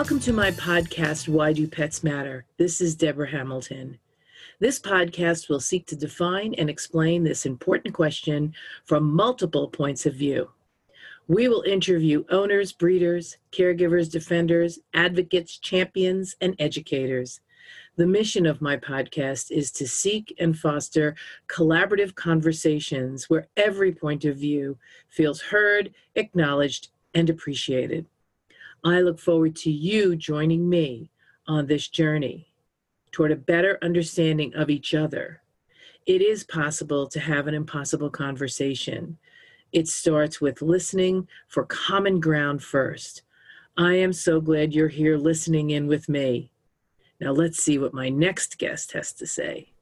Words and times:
Welcome 0.00 0.20
to 0.20 0.32
my 0.32 0.50
podcast, 0.52 1.28
Why 1.28 1.52
Do 1.52 1.68
Pets 1.68 2.02
Matter? 2.02 2.46
This 2.56 2.80
is 2.80 2.94
Deborah 2.94 3.30
Hamilton. 3.30 3.98
This 4.58 4.80
podcast 4.80 5.50
will 5.50 5.60
seek 5.60 5.86
to 5.88 5.94
define 5.94 6.54
and 6.54 6.70
explain 6.70 7.22
this 7.22 7.44
important 7.44 7.94
question 7.94 8.54
from 8.86 9.14
multiple 9.14 9.68
points 9.68 10.06
of 10.06 10.14
view. 10.14 10.48
We 11.28 11.48
will 11.48 11.60
interview 11.66 12.24
owners, 12.30 12.72
breeders, 12.72 13.36
caregivers, 13.52 14.10
defenders, 14.10 14.78
advocates, 14.94 15.58
champions, 15.58 16.34
and 16.40 16.56
educators. 16.58 17.42
The 17.96 18.06
mission 18.06 18.46
of 18.46 18.62
my 18.62 18.78
podcast 18.78 19.50
is 19.50 19.70
to 19.72 19.86
seek 19.86 20.34
and 20.40 20.58
foster 20.58 21.14
collaborative 21.46 22.14
conversations 22.14 23.28
where 23.28 23.48
every 23.54 23.92
point 23.92 24.24
of 24.24 24.38
view 24.38 24.78
feels 25.10 25.42
heard, 25.42 25.92
acknowledged, 26.14 26.88
and 27.12 27.28
appreciated. 27.28 28.06
I 28.84 29.00
look 29.00 29.18
forward 29.18 29.56
to 29.56 29.70
you 29.70 30.16
joining 30.16 30.68
me 30.68 31.10
on 31.46 31.66
this 31.66 31.88
journey 31.88 32.48
toward 33.12 33.30
a 33.30 33.36
better 33.36 33.78
understanding 33.82 34.54
of 34.54 34.70
each 34.70 34.94
other. 34.94 35.42
It 36.06 36.22
is 36.22 36.44
possible 36.44 37.06
to 37.08 37.20
have 37.20 37.46
an 37.46 37.54
impossible 37.54 38.08
conversation. 38.08 39.18
It 39.72 39.86
starts 39.86 40.40
with 40.40 40.62
listening 40.62 41.28
for 41.48 41.66
common 41.66 42.20
ground 42.20 42.62
first. 42.62 43.22
I 43.76 43.94
am 43.94 44.12
so 44.12 44.40
glad 44.40 44.74
you're 44.74 44.88
here 44.88 45.18
listening 45.18 45.70
in 45.70 45.86
with 45.86 46.08
me. 46.08 46.50
Now 47.20 47.32
let's 47.32 47.62
see 47.62 47.78
what 47.78 47.92
my 47.92 48.08
next 48.08 48.58
guest 48.58 48.92
has 48.92 49.12
to 49.14 49.26
say. 49.26 49.72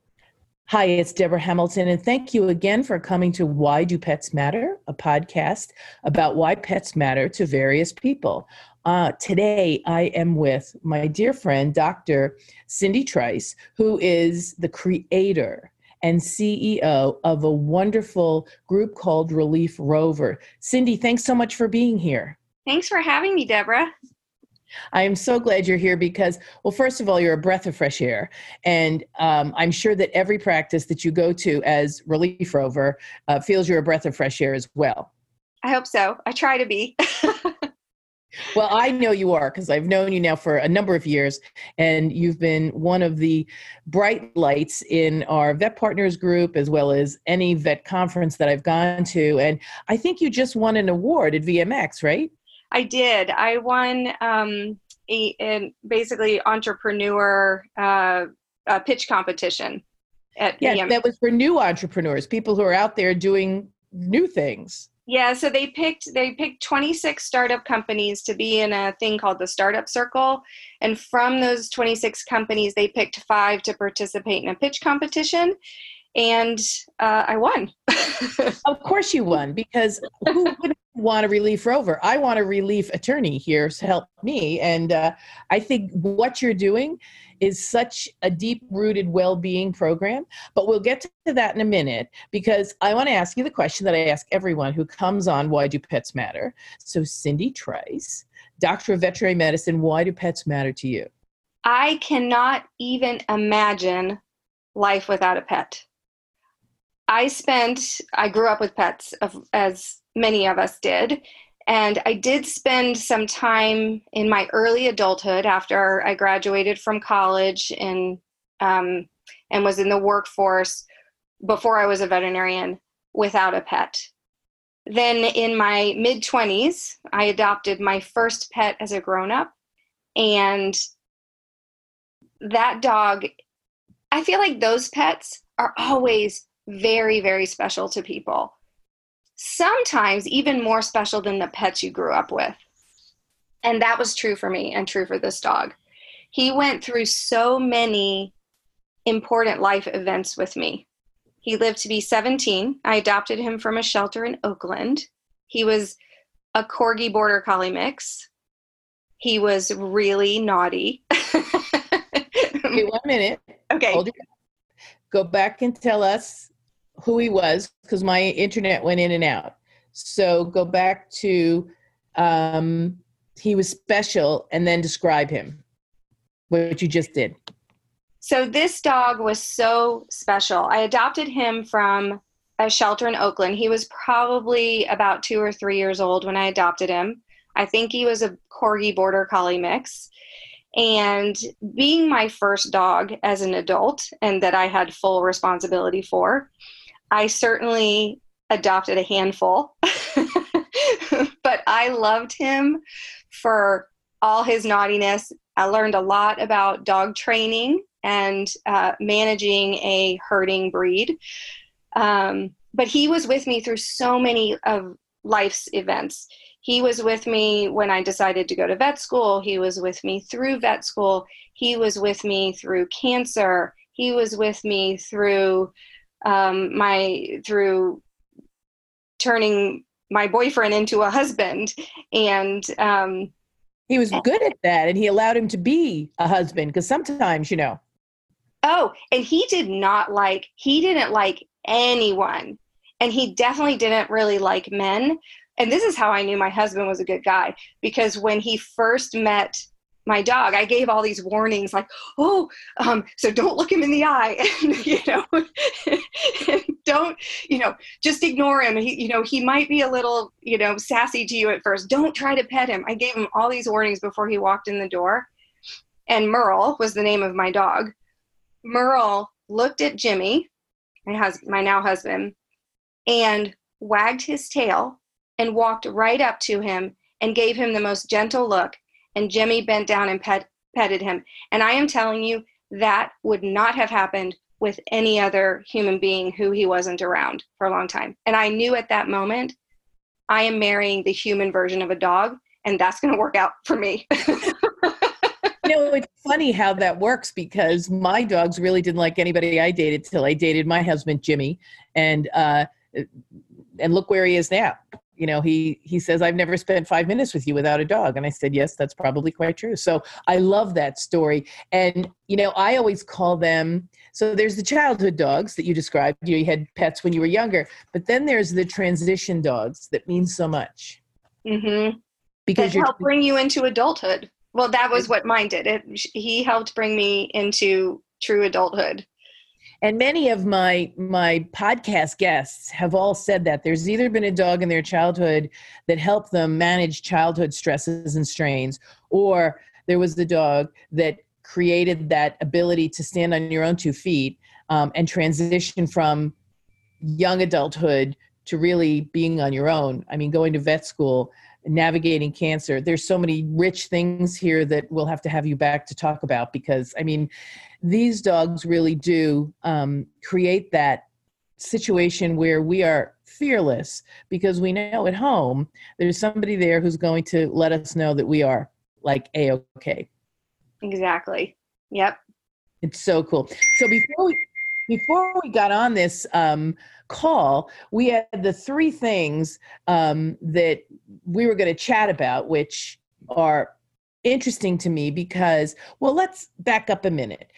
Hi, 0.71 0.85
it's 0.85 1.15
Deborah 1.15 1.41
Hamilton, 1.41 1.89
and 1.89 2.03
thank 2.03 2.35
you 2.35 2.49
again 2.49 2.83
for 2.83 2.99
coming 2.99 3.33
to 3.33 3.47
Why 3.47 3.85
Do 3.85 3.99
Pets 3.99 4.35
Matter, 4.35 4.79
a 4.87 4.93
podcast 4.93 5.69
about 6.05 6.37
why 6.37 6.57
pets 6.57 6.95
matter 6.95 7.27
to 7.31 7.47
various 7.47 7.91
people. 7.91 8.47
Uh, 8.89 9.13
today, 9.21 9.83
I 9.85 10.05
am 10.15 10.35
with 10.35 10.75
my 10.83 11.07
dear 11.09 11.35
friend, 11.35 11.75
Dr. 11.75 12.39
Cindy 12.69 13.05
Trice, 13.05 13.55
who 13.77 13.99
is 13.99 14.55
the 14.55 14.69
creator 14.71 15.71
and 16.03 16.19
CEO 16.19 17.19
of 17.23 17.45
a 17.45 17.51
wonderful 17.51 18.49
group 18.67 18.95
called 18.95 19.31
Relief 19.31 19.77
Rover. 19.79 20.41
Cindy, 20.61 20.97
thanks 20.97 21.23
so 21.23 21.35
much 21.35 21.55
for 21.55 21.69
being 21.69 21.99
here. 21.99 22.39
Thanks 22.67 22.89
for 22.89 23.03
having 23.03 23.35
me, 23.35 23.45
Deborah. 23.45 23.93
I 24.95 25.03
am 25.03 25.15
so 25.15 25.39
glad 25.39 25.67
you're 25.67 25.77
here 25.77 25.99
because, 25.99 26.39
well, 26.65 26.73
first 26.73 27.03
of 27.03 27.11
all, 27.11 27.21
you're 27.21 27.35
a 27.35 27.39
breath 27.39 27.67
of 27.67 27.77
fresh 27.77 28.01
air. 28.01 28.31
And 28.65 29.05
um, 29.19 29.53
I'm 29.59 29.71
sure 29.71 29.97
that 29.97 30.17
every 30.17 30.39
practice 30.39 30.87
that 30.87 31.05
you 31.05 31.11
go 31.11 31.35
to 31.35 31.63
as 31.65 32.01
Relief 32.07 32.55
Rover 32.55 32.97
uh, 33.29 33.39
feels 33.41 33.69
you're 33.69 33.81
a 33.81 33.83
breath 33.83 34.07
of 34.07 34.17
fresh 34.17 34.41
air 34.41 34.55
as 34.55 34.67
well. 34.75 35.13
I 35.63 35.73
hope 35.73 35.87
so. 35.87 36.17
I 36.25 36.33
try 36.33 36.57
to 36.57 36.65
be. 36.65 36.97
well, 38.55 38.69
I 38.71 38.91
know 38.91 39.11
you 39.11 39.33
are 39.33 39.51
because 39.51 39.71
I've 39.71 39.87
known 39.87 40.13
you 40.13 40.21
now 40.21 40.37
for 40.37 40.57
a 40.57 40.69
number 40.69 40.95
of 40.95 41.07
years, 41.07 41.41
and 41.79 42.13
you've 42.13 42.39
been 42.39 42.71
one 42.71 43.03
of 43.03 43.17
the 43.17 43.47
bright 43.87 44.37
lights 44.37 44.83
in 44.83 45.23
our 45.25 45.55
vet 45.55 45.77
partners 45.77 46.17
group 46.17 46.57
as 46.57 46.69
well 46.69 46.91
as 46.91 47.19
any 47.27 47.55
vet 47.55 47.85
conference 47.85 48.37
that 48.37 48.49
I've 48.49 48.63
gone 48.63 49.05
to. 49.05 49.39
And 49.39 49.59
I 49.89 49.97
think 49.97 50.21
you 50.21 50.31
just 50.31 50.57
won 50.57 50.77
an 50.77 50.89
award 50.89 51.35
at 51.35 51.43
VMX, 51.43 52.03
right? 52.03 52.31
I 52.71 52.83
did. 52.83 53.31
I 53.31 53.59
won 53.59 54.09
um, 54.21 54.79
a, 55.09 55.35
a 55.41 55.75
basically 55.87 56.41
entrepreneur 56.45 57.65
uh, 57.77 58.27
pitch 58.85 59.09
competition 59.09 59.83
at 60.39 60.57
yeah, 60.61 60.87
that 60.87 61.03
was 61.03 61.19
for 61.19 61.31
new 61.31 61.59
entrepreneurs, 61.59 62.27
people 62.27 62.55
who 62.55 62.63
are 62.63 62.73
out 62.73 62.97
there 62.97 63.15
doing 63.15 63.69
new 63.93 64.27
things. 64.27 64.89
Yeah, 65.11 65.33
so 65.33 65.49
they 65.49 65.69
picked 65.69 66.13
they 66.13 66.33
picked 66.33 66.63
26 66.63 67.25
startup 67.25 67.65
companies 67.65 68.21
to 68.25 68.35
be 68.35 68.61
in 68.61 68.75
a 68.75 68.95
thing 69.01 69.17
called 69.17 69.39
the 69.39 69.47
Startup 69.47 69.89
Circle, 69.89 70.43
and 70.83 71.01
from 71.01 71.41
those 71.41 71.71
26 71.71 72.25
companies, 72.25 72.75
they 72.75 72.89
picked 72.89 73.25
five 73.27 73.63
to 73.63 73.73
participate 73.73 74.43
in 74.43 74.51
a 74.51 74.55
pitch 74.55 74.83
competition, 74.83 75.55
and 76.19 76.59
uh, 76.99 77.25
I 77.29 77.37
won. 77.37 77.73
of 78.67 78.81
course, 78.81 79.15
you 79.15 79.25
won 79.25 79.53
because 79.53 80.01
who 80.27 80.45
would 80.61 80.75
want 80.97 81.25
a 81.25 81.29
relief 81.29 81.65
rover? 81.65 82.01
I 82.03 82.19
want 82.19 82.41
a 82.41 82.45
relief 82.45 82.91
attorney 82.93 83.39
here 83.39 83.69
to 83.69 83.87
help 83.87 84.05
me, 84.23 84.59
and 84.61 84.93
uh, 84.93 85.13
I 85.51 85.61
think 85.61 85.93
what 85.93 86.43
you're 86.43 86.53
doing 86.53 86.99
is 87.39 87.65
such 87.65 88.09
a 88.23 88.31
deep 88.31 88.65
rooted 88.69 89.09
well 89.09 89.37
being 89.37 89.73
program. 89.73 90.27
But 90.57 90.67
we'll 90.67 90.81
get 90.81 91.07
to 91.27 91.33
that 91.33 91.55
in 91.55 91.61
a 91.61 91.65
minute 91.65 92.09
because 92.33 92.75
I 92.81 92.95
want 92.95 93.09
to 93.09 93.15
ask 93.15 93.37
you 93.37 93.45
the 93.45 93.51
question 93.51 93.85
that 93.85 93.95
I 93.95 94.07
ask 94.07 94.27
everyone 94.33 94.73
who 94.73 94.85
comes 94.85 95.29
on 95.29 95.51
Why 95.51 95.69
Do 95.69 95.79
Pets 95.79 96.17
Matter? 96.17 96.53
So, 96.81 97.05
Cindy 97.05 97.53
Trice, 97.53 98.25
Doctor 98.59 98.93
of 98.93 99.01
Veterinary 99.03 99.37
Medicine, 99.37 99.81
why 99.81 100.03
do 100.03 100.13
pets 100.13 100.49
matter 100.49 100.73
to 100.73 100.89
you? 100.89 101.07
I 101.63 101.99
cannot 102.01 102.65
even 102.81 103.21
imagine 103.29 104.19
life 104.75 105.09
without 105.09 105.37
a 105.37 105.43
pet. 105.43 105.85
I 107.09 107.29
spent, 107.29 108.01
I 108.15 108.29
grew 108.29 108.49
up 108.49 108.61
with 108.61 108.77
pets, 108.77 109.15
as 109.53 110.01
many 110.15 110.47
of 110.47 110.59
us 110.59 110.79
did, 110.79 111.23
and 111.67 112.01
I 112.07 112.15
did 112.15 112.47
spend 112.47 112.97
some 112.97 113.27
time 113.27 114.03
in 114.13 114.29
my 114.29 114.49
early 114.53 114.89
adulthood 114.89 115.47
after 115.47 116.07
I 116.07 116.15
graduated 116.15 116.79
from 116.79 117.01
college 117.01 117.73
and 117.79 118.19
um, 118.61 119.07
and 119.51 119.65
was 119.65 119.79
in 119.79 119.89
the 119.89 119.99
workforce 119.99 120.85
before 121.47 121.79
I 121.79 121.87
was 121.87 122.01
a 122.01 122.07
veterinarian 122.07 122.81
without 123.15 123.55
a 123.55 123.61
pet. 123.61 124.01
Then 124.87 125.19
in 125.19 125.57
my 125.57 125.95
mid 125.99 126.23
20s, 126.23 126.95
I 127.13 127.25
adopted 127.25 127.81
my 127.81 128.01
first 128.01 128.51
pet 128.51 128.77
as 128.81 128.93
a 128.93 129.01
grown 129.01 129.31
up. 129.31 129.53
And 130.17 130.75
that 132.41 132.81
dog, 132.81 133.27
I 134.11 134.25
feel 134.25 134.39
like 134.39 134.59
those 134.59 134.89
pets 134.89 135.43
are 135.59 135.75
always 135.77 136.48
very, 136.69 137.21
very 137.21 137.47
special 137.47 137.89
to 137.89 138.03
people 138.03 138.53
sometimes 139.39 140.27
even 140.27 140.63
more 140.63 140.83
special 140.83 141.23
than 141.23 141.39
the 141.39 141.47
pets 141.49 141.83
you 141.83 141.91
grew 141.91 142.13
up 142.13 142.31
with. 142.31 142.55
And 143.63 143.81
that 143.81 143.99
was 143.99 144.15
true 144.15 144.37
for 144.37 144.51
me 144.51 144.75
and 144.75 144.87
true 144.87 145.07
for 145.07 145.19
this 145.19 145.41
dog. 145.41 145.75
He 146.31 146.53
went 146.53 146.85
through 146.85 147.07
so 147.07 147.59
many 147.59 148.35
important 149.07 149.61
life 149.61 149.87
events 149.87 150.37
with 150.37 150.57
me. 150.57 150.87
He 151.41 151.57
lived 151.57 151.79
to 151.79 151.89
be 151.89 152.01
17. 152.01 152.81
I 152.85 152.97
adopted 152.97 153.39
him 153.39 153.59
from 153.59 153.79
a 153.79 153.83
shelter 153.83 154.25
in 154.25 154.39
Oakland. 154.45 155.05
He 155.47 155.65
was 155.65 155.97
a 156.55 156.65
corgi 156.65 157.11
border 157.11 157.41
collie 157.41 157.71
mix. 157.71 158.29
He 159.19 159.39
was 159.39 159.73
really 159.75 160.41
naughty. 160.41 161.05
okay, 161.13 162.85
one 162.85 163.01
minute. 163.05 163.41
Okay. 163.73 164.05
Go 165.11 165.25
back 165.25 165.63
and 165.63 165.81
tell 165.81 166.03
us 166.03 166.51
who 167.03 167.19
he 167.19 167.29
was 167.29 167.71
because 167.83 168.05
my 168.05 168.23
internet 168.23 168.83
went 168.83 169.01
in 169.01 169.13
and 169.13 169.25
out. 169.25 169.57
So 169.93 170.45
go 170.45 170.65
back 170.65 171.11
to 171.11 171.69
um, 172.17 172.99
he 173.39 173.55
was 173.55 173.71
special 173.71 174.49
and 174.51 174.67
then 174.67 174.81
describe 174.81 175.31
him, 175.31 175.63
what 176.49 176.83
you 176.83 176.89
just 176.89 177.15
did. 177.15 177.35
So 178.21 178.47
this 178.47 178.81
dog 178.81 179.21
was 179.21 179.43
so 179.43 180.07
special. 180.11 180.65
I 180.65 180.79
adopted 180.79 181.29
him 181.29 181.65
from 181.65 182.21
a 182.59 182.69
shelter 182.69 183.07
in 183.07 183.15
Oakland. 183.15 183.57
He 183.57 183.69
was 183.69 183.87
probably 183.87 184.85
about 184.87 185.23
two 185.23 185.41
or 185.41 185.53
three 185.53 185.79
years 185.79 186.01
old 186.01 186.25
when 186.25 186.37
I 186.37 186.47
adopted 186.47 186.91
him. 186.91 187.23
I 187.57 187.67
think 187.67 187.93
he 187.93 188.05
was 188.05 188.23
a 188.23 188.37
corgi 188.51 188.95
border 188.95 189.25
collie 189.25 189.59
mix. 189.59 190.11
And 190.77 191.37
being 191.75 192.09
my 192.09 192.29
first 192.29 192.71
dog 192.73 193.15
as 193.23 193.41
an 193.41 193.55
adult 193.55 194.07
and 194.21 194.43
that 194.43 194.55
I 194.55 194.67
had 194.67 194.93
full 194.93 195.23
responsibility 195.23 196.03
for, 196.03 196.51
I 197.11 197.27
certainly 197.27 198.21
adopted 198.51 198.99
a 198.99 199.03
handful, 199.03 199.77
but 201.43 201.63
I 201.67 201.89
loved 201.89 202.35
him 202.37 202.81
for 203.31 203.89
all 204.23 204.43
his 204.43 204.65
naughtiness. 204.65 205.33
I 205.57 205.65
learned 205.67 205.95
a 205.95 206.01
lot 206.01 206.41
about 206.41 206.85
dog 206.85 207.15
training 207.15 207.83
and 208.03 208.49
uh, 208.67 208.93
managing 209.01 209.75
a 209.75 210.19
herding 210.27 210.71
breed. 210.71 211.19
Um, 211.97 212.55
but 212.75 212.87
he 212.87 213.09
was 213.09 213.27
with 213.27 213.47
me 213.47 213.61
through 213.61 213.79
so 213.79 214.19
many 214.19 214.57
of 214.65 214.97
life's 215.25 215.69
events. 215.73 216.29
He 216.61 216.83
was 216.83 217.03
with 217.03 217.27
me 217.27 217.69
when 217.69 217.91
I 217.91 218.03
decided 218.03 218.49
to 218.49 218.57
go 218.57 218.67
to 218.67 218.77
vet 218.77 218.99
school. 218.99 219.41
He 219.41 219.59
was 219.59 219.81
with 219.81 220.03
me 220.05 220.21
through 220.21 220.61
vet 220.61 220.85
school. 220.85 221.27
He 221.55 221.77
was 221.77 221.99
with 221.99 222.25
me 222.25 222.53
through 222.53 222.89
cancer. 222.89 223.75
He 223.93 224.13
was 224.13 224.37
with 224.37 224.63
me 224.65 224.97
through 224.97 225.73
um, 226.25 226.77
my 226.77 227.41
through 227.45 228.03
turning 229.19 229.85
my 230.11 230.27
boyfriend 230.27 230.75
into 230.75 231.03
a 231.03 231.11
husband. 231.11 231.75
And 232.13 232.65
um, 232.79 233.33
he 233.89 233.99
was 233.99 234.11
good 234.11 234.43
at 234.43 234.57
that 234.63 234.89
and 234.89 234.97
he 234.97 235.07
allowed 235.07 235.37
him 235.37 235.49
to 235.49 235.57
be 235.57 236.11
a 236.19 236.29
husband 236.29 236.69
because 236.69 236.87
sometimes 236.87 237.51
you 237.51 237.57
know. 237.57 237.81
Oh 238.63 238.93
and 239.13 239.23
he 239.23 239.47
did 239.49 239.69
not 239.69 240.13
like 240.13 240.47
he 240.57 240.81
didn't 240.81 241.13
like 241.13 241.45
anyone. 241.67 242.59
And 243.01 243.13
he 243.13 243.35
definitely 243.35 243.77
didn't 243.77 244.11
really 244.11 244.39
like 244.39 244.73
men. 244.73 245.19
And 245.59 245.71
this 245.71 245.83
is 245.83 245.97
how 245.97 246.11
i 246.11 246.23
knew 246.23 246.37
my 246.37 246.49
husband 246.51 246.87
was 246.87 247.01
a 247.01 247.05
good 247.05 247.25
guy 247.25 247.55
because 247.81 248.19
when 248.19 248.41
he 248.41 248.57
first 248.57 249.15
met 249.15 249.57
my 250.09 250.21
dog 250.21 250.55
i 250.55 250.65
gave 250.65 250.89
all 250.89 251.03
these 251.03 251.23
warnings 251.23 251.73
like 251.73 251.89
oh 252.19 252.49
um, 252.79 253.05
so 253.17 253.31
don't 253.31 253.57
look 253.57 253.71
him 253.71 253.83
in 253.85 253.91
the 253.93 254.05
eye 254.05 254.37
and 254.63 254.87
you 254.87 254.99
know 255.07 255.25
don't 256.89 257.19
you 257.49 257.59
know 257.59 257.75
just 258.03 258.25
ignore 258.25 258.63
him. 258.63 258.77
He 258.77 259.03
you 259.03 259.09
know 259.09 259.23
he 259.23 259.45
might 259.45 259.69
be 259.69 259.83
a 259.83 259.91
little 259.91 260.33
you 260.41 260.59
know 260.59 260.79
sassy 260.79 261.27
to 261.27 261.37
you 261.37 261.51
at 261.51 261.63
first. 261.63 261.89
Don't 261.89 262.15
try 262.15 262.35
to 262.35 262.49
pet 262.49 262.69
him. 262.69 262.85
I 262.89 262.95
gave 262.95 263.15
him 263.15 263.29
all 263.35 263.51
these 263.51 263.69
warnings 263.69 264.01
before 264.01 264.29
he 264.29 264.39
walked 264.39 264.69
in 264.69 264.81
the 264.81 264.89
door. 264.89 265.27
And 266.09 266.31
merle 266.31 266.77
was 266.81 266.95
the 266.95 267.03
name 267.03 267.23
of 267.23 267.35
my 267.35 267.51
dog. 267.51 267.93
Merle 268.65 269.31
looked 269.51 269.81
at 269.81 269.97
jimmy 269.97 270.47
my 271.07 271.17
husband 271.17 271.51
my 271.51 271.63
now 271.63 271.81
husband 271.81 272.35
and 273.07 273.55
wagged 273.81 274.21
his 274.21 274.49
tail 274.49 275.01
and 275.39 275.55
walked 275.55 275.87
right 275.87 276.21
up 276.21 276.39
to 276.41 276.61
him 276.61 276.95
and 277.21 277.35
gave 277.35 277.57
him 277.57 277.73
the 277.73 277.81
most 277.81 278.11
gentle 278.11 278.47
look 278.47 278.77
and 279.19 279.31
Jimmy 279.31 279.63
bent 279.63 279.89
down 279.89 280.09
and 280.09 280.21
pet, 280.21 280.49
petted 280.77 281.03
him. 281.03 281.25
And 281.51 281.61
I 281.61 281.73
am 281.73 281.89
telling 281.89 282.23
you, 282.23 282.45
that 282.71 283.13
would 283.25 283.43
not 283.43 283.75
have 283.75 283.91
happened 283.91 284.37
with 284.61 284.79
any 284.93 285.19
other 285.19 285.65
human 285.67 285.99
being 285.99 286.31
who 286.33 286.53
he 286.53 286.67
wasn't 286.67 287.03
around 287.03 287.43
for 287.57 287.67
a 287.67 287.71
long 287.71 287.89
time. 287.89 288.17
And 288.27 288.37
I 288.37 288.49
knew 288.49 288.77
at 288.77 288.89
that 288.91 289.09
moment, 289.09 289.55
I 290.29 290.43
am 290.43 290.59
marrying 290.59 291.03
the 291.03 291.13
human 291.13 291.51
version 291.51 291.83
of 291.83 291.91
a 291.91 291.97
dog, 291.97 292.37
and 292.65 292.79
that's 292.79 293.01
going 293.01 293.13
to 293.13 293.19
work 293.19 293.35
out 293.35 293.53
for 293.65 293.77
me. 293.77 294.07
you 294.29 294.37
know, 295.65 295.93
it's 295.95 296.07
funny 296.25 296.53
how 296.53 296.73
that 296.75 296.99
works 296.99 297.33
because 297.33 297.91
my 297.91 298.23
dogs 298.23 298.61
really 298.61 298.83
didn't 298.83 298.99
like 298.99 299.19
anybody 299.19 299.59
I 299.59 299.73
dated 299.73 300.05
till 300.05 300.25
I 300.25 300.35
dated 300.35 300.67
my 300.67 300.83
husband 300.83 301.23
Jimmy, 301.23 301.59
and 301.97 302.29
uh, 302.35 302.67
and 303.81 303.95
look 303.95 304.11
where 304.11 304.27
he 304.27 304.37
is 304.37 304.51
now 304.51 304.77
you 305.19 305.27
know 305.27 305.41
he 305.41 305.81
he 305.83 305.99
says 305.99 306.23
i've 306.23 306.35
never 306.35 306.57
spent 306.57 306.87
five 306.87 307.07
minutes 307.07 307.35
with 307.35 307.47
you 307.47 307.55
without 307.55 307.81
a 307.81 307.85
dog. 307.85 308.17
And 308.17 308.25
i 308.25 308.31
said 308.31 308.55
yes 308.55 308.75
that's 308.77 308.95
probably 308.95 309.31
quite 309.31 309.57
true. 309.57 309.77
So 309.77 310.03
i 310.27 310.37
love 310.37 310.75
that 310.75 310.99
story. 310.99 311.47
And 311.73 312.09
you 312.29 312.37
know 312.37 312.51
i 312.51 312.77
always 312.77 313.03
call 313.03 313.37
them 313.37 313.89
so 314.13 314.35
there's 314.35 314.57
the 314.57 314.63
childhood 314.63 315.17
dogs 315.17 315.55
that 315.55 315.65
you 315.65 315.75
described. 315.75 316.19
You, 316.25 316.33
know, 316.33 316.39
you 316.39 316.45
had 316.45 316.67
pets 316.75 317.05
when 317.05 317.13
you 317.13 317.21
were 317.21 317.27
younger 317.27 317.69
but 317.93 318.07
then 318.07 318.25
there's 318.25 318.53
the 318.53 318.65
transition 318.65 319.43
dogs 319.43 319.89
that 319.93 320.07
mean 320.07 320.27
so 320.27 320.47
much. 320.49 321.03
Mm-hmm. 321.47 321.99
because 322.47 322.75
help 322.75 322.99
bring 322.99 323.23
you 323.23 323.39
into 323.39 323.65
adulthood. 323.65 324.31
Well 324.53 324.69
that 324.69 324.91
was 324.91 325.09
what 325.09 325.25
mine 325.25 325.49
did. 325.49 325.67
It 325.67 325.83
he 325.93 326.43
helped 326.43 326.75
bring 326.75 326.97
me 326.97 327.31
into 327.35 328.03
true 328.23 328.45
adulthood 328.45 329.07
and 329.83 329.97
many 329.99 330.29
of 330.29 330.45
my 330.45 330.93
my 330.97 331.47
podcast 331.53 332.19
guests 332.19 332.71
have 332.71 332.95
all 332.95 333.15
said 333.15 333.45
that 333.45 333.63
there's 333.63 333.89
either 333.89 334.11
been 334.11 334.25
a 334.25 334.31
dog 334.31 334.63
in 334.63 334.69
their 334.69 334.83
childhood 334.83 335.49
that 335.87 335.99
helped 335.99 336.33
them 336.33 336.59
manage 336.59 337.03
childhood 337.03 337.55
stresses 337.55 338.17
and 338.17 338.27
strains 338.27 338.81
or 339.11 339.61
there 339.87 339.99
was 339.99 340.15
the 340.15 340.25
dog 340.25 340.69
that 340.93 341.19
created 341.43 342.09
that 342.11 342.37
ability 342.41 342.89
to 342.91 343.03
stand 343.03 343.33
on 343.33 343.51
your 343.51 343.65
own 343.65 343.77
two 343.77 343.93
feet 343.93 344.39
um, 344.69 344.93
and 344.95 345.09
transition 345.09 345.87
from 345.87 346.35
young 347.01 347.43
adulthood 347.43 348.17
to 348.45 348.59
really 348.59 349.03
being 349.13 349.41
on 349.41 349.53
your 349.53 349.69
own. 349.69 350.05
I 350.11 350.17
mean 350.17 350.31
going 350.31 350.53
to 350.53 350.59
vet 350.59 350.87
school 350.87 351.33
navigating 351.67 352.33
cancer. 352.33 352.81
There's 352.81 353.07
so 353.07 353.19
many 353.19 353.47
rich 353.51 353.87
things 353.87 354.37
here 354.37 354.65
that 354.67 354.91
we'll 354.91 355.07
have 355.07 355.21
to 355.23 355.29
have 355.29 355.47
you 355.47 355.57
back 355.57 355.87
to 355.87 355.95
talk 355.95 356.23
about 356.23 356.53
because 356.53 356.95
i 356.99 357.03
mean 357.03 357.29
these 357.83 358.21
dogs 358.21 358.65
really 358.65 358.95
do 358.95 359.53
um, 359.63 360.07
create 360.25 360.71
that 360.73 361.05
situation 361.59 362.37
where 362.37 362.63
we 362.63 362.83
are 362.83 363.15
fearless 363.25 364.03
because 364.29 364.61
we 364.61 364.73
know 364.73 365.07
at 365.07 365.15
home 365.15 365.69
there's 365.99 366.19
somebody 366.19 366.57
there 366.57 366.81
who's 366.81 366.97
going 366.97 367.23
to 367.23 367.49
let 367.49 367.73
us 367.73 367.95
know 367.95 368.15
that 368.15 368.27
we 368.27 368.43
are 368.43 368.71
like 369.03 369.29
a 369.35 369.53
okay 369.77 370.09
exactly. 370.83 371.57
Yep. 371.91 372.19
It's 372.83 373.01
so 373.01 373.23
cool. 373.23 373.49
So 373.79 373.89
before 373.89 374.27
we 374.27 374.39
before 374.89 375.35
we 375.43 375.51
got 375.51 375.71
on 375.71 375.95
this 375.95 376.27
um, 376.33 376.75
call 377.09 377.71
we 377.91 378.09
had 378.09 378.27
the 378.43 378.53
three 378.53 378.91
things 378.91 379.59
um, 379.87 380.37
that 380.43 380.81
we 381.25 381.47
were 381.47 381.55
going 381.55 381.73
to 381.73 381.79
chat 381.79 382.11
about 382.11 382.49
which 382.49 382.99
are 383.31 383.71
interesting 384.25 384.79
to 384.79 384.91
me 384.91 385.11
because 385.11 385.75
well 386.01 386.15
let's 386.15 386.49
back 386.61 386.91
up 386.91 387.05
a 387.05 387.11
minute. 387.11 387.53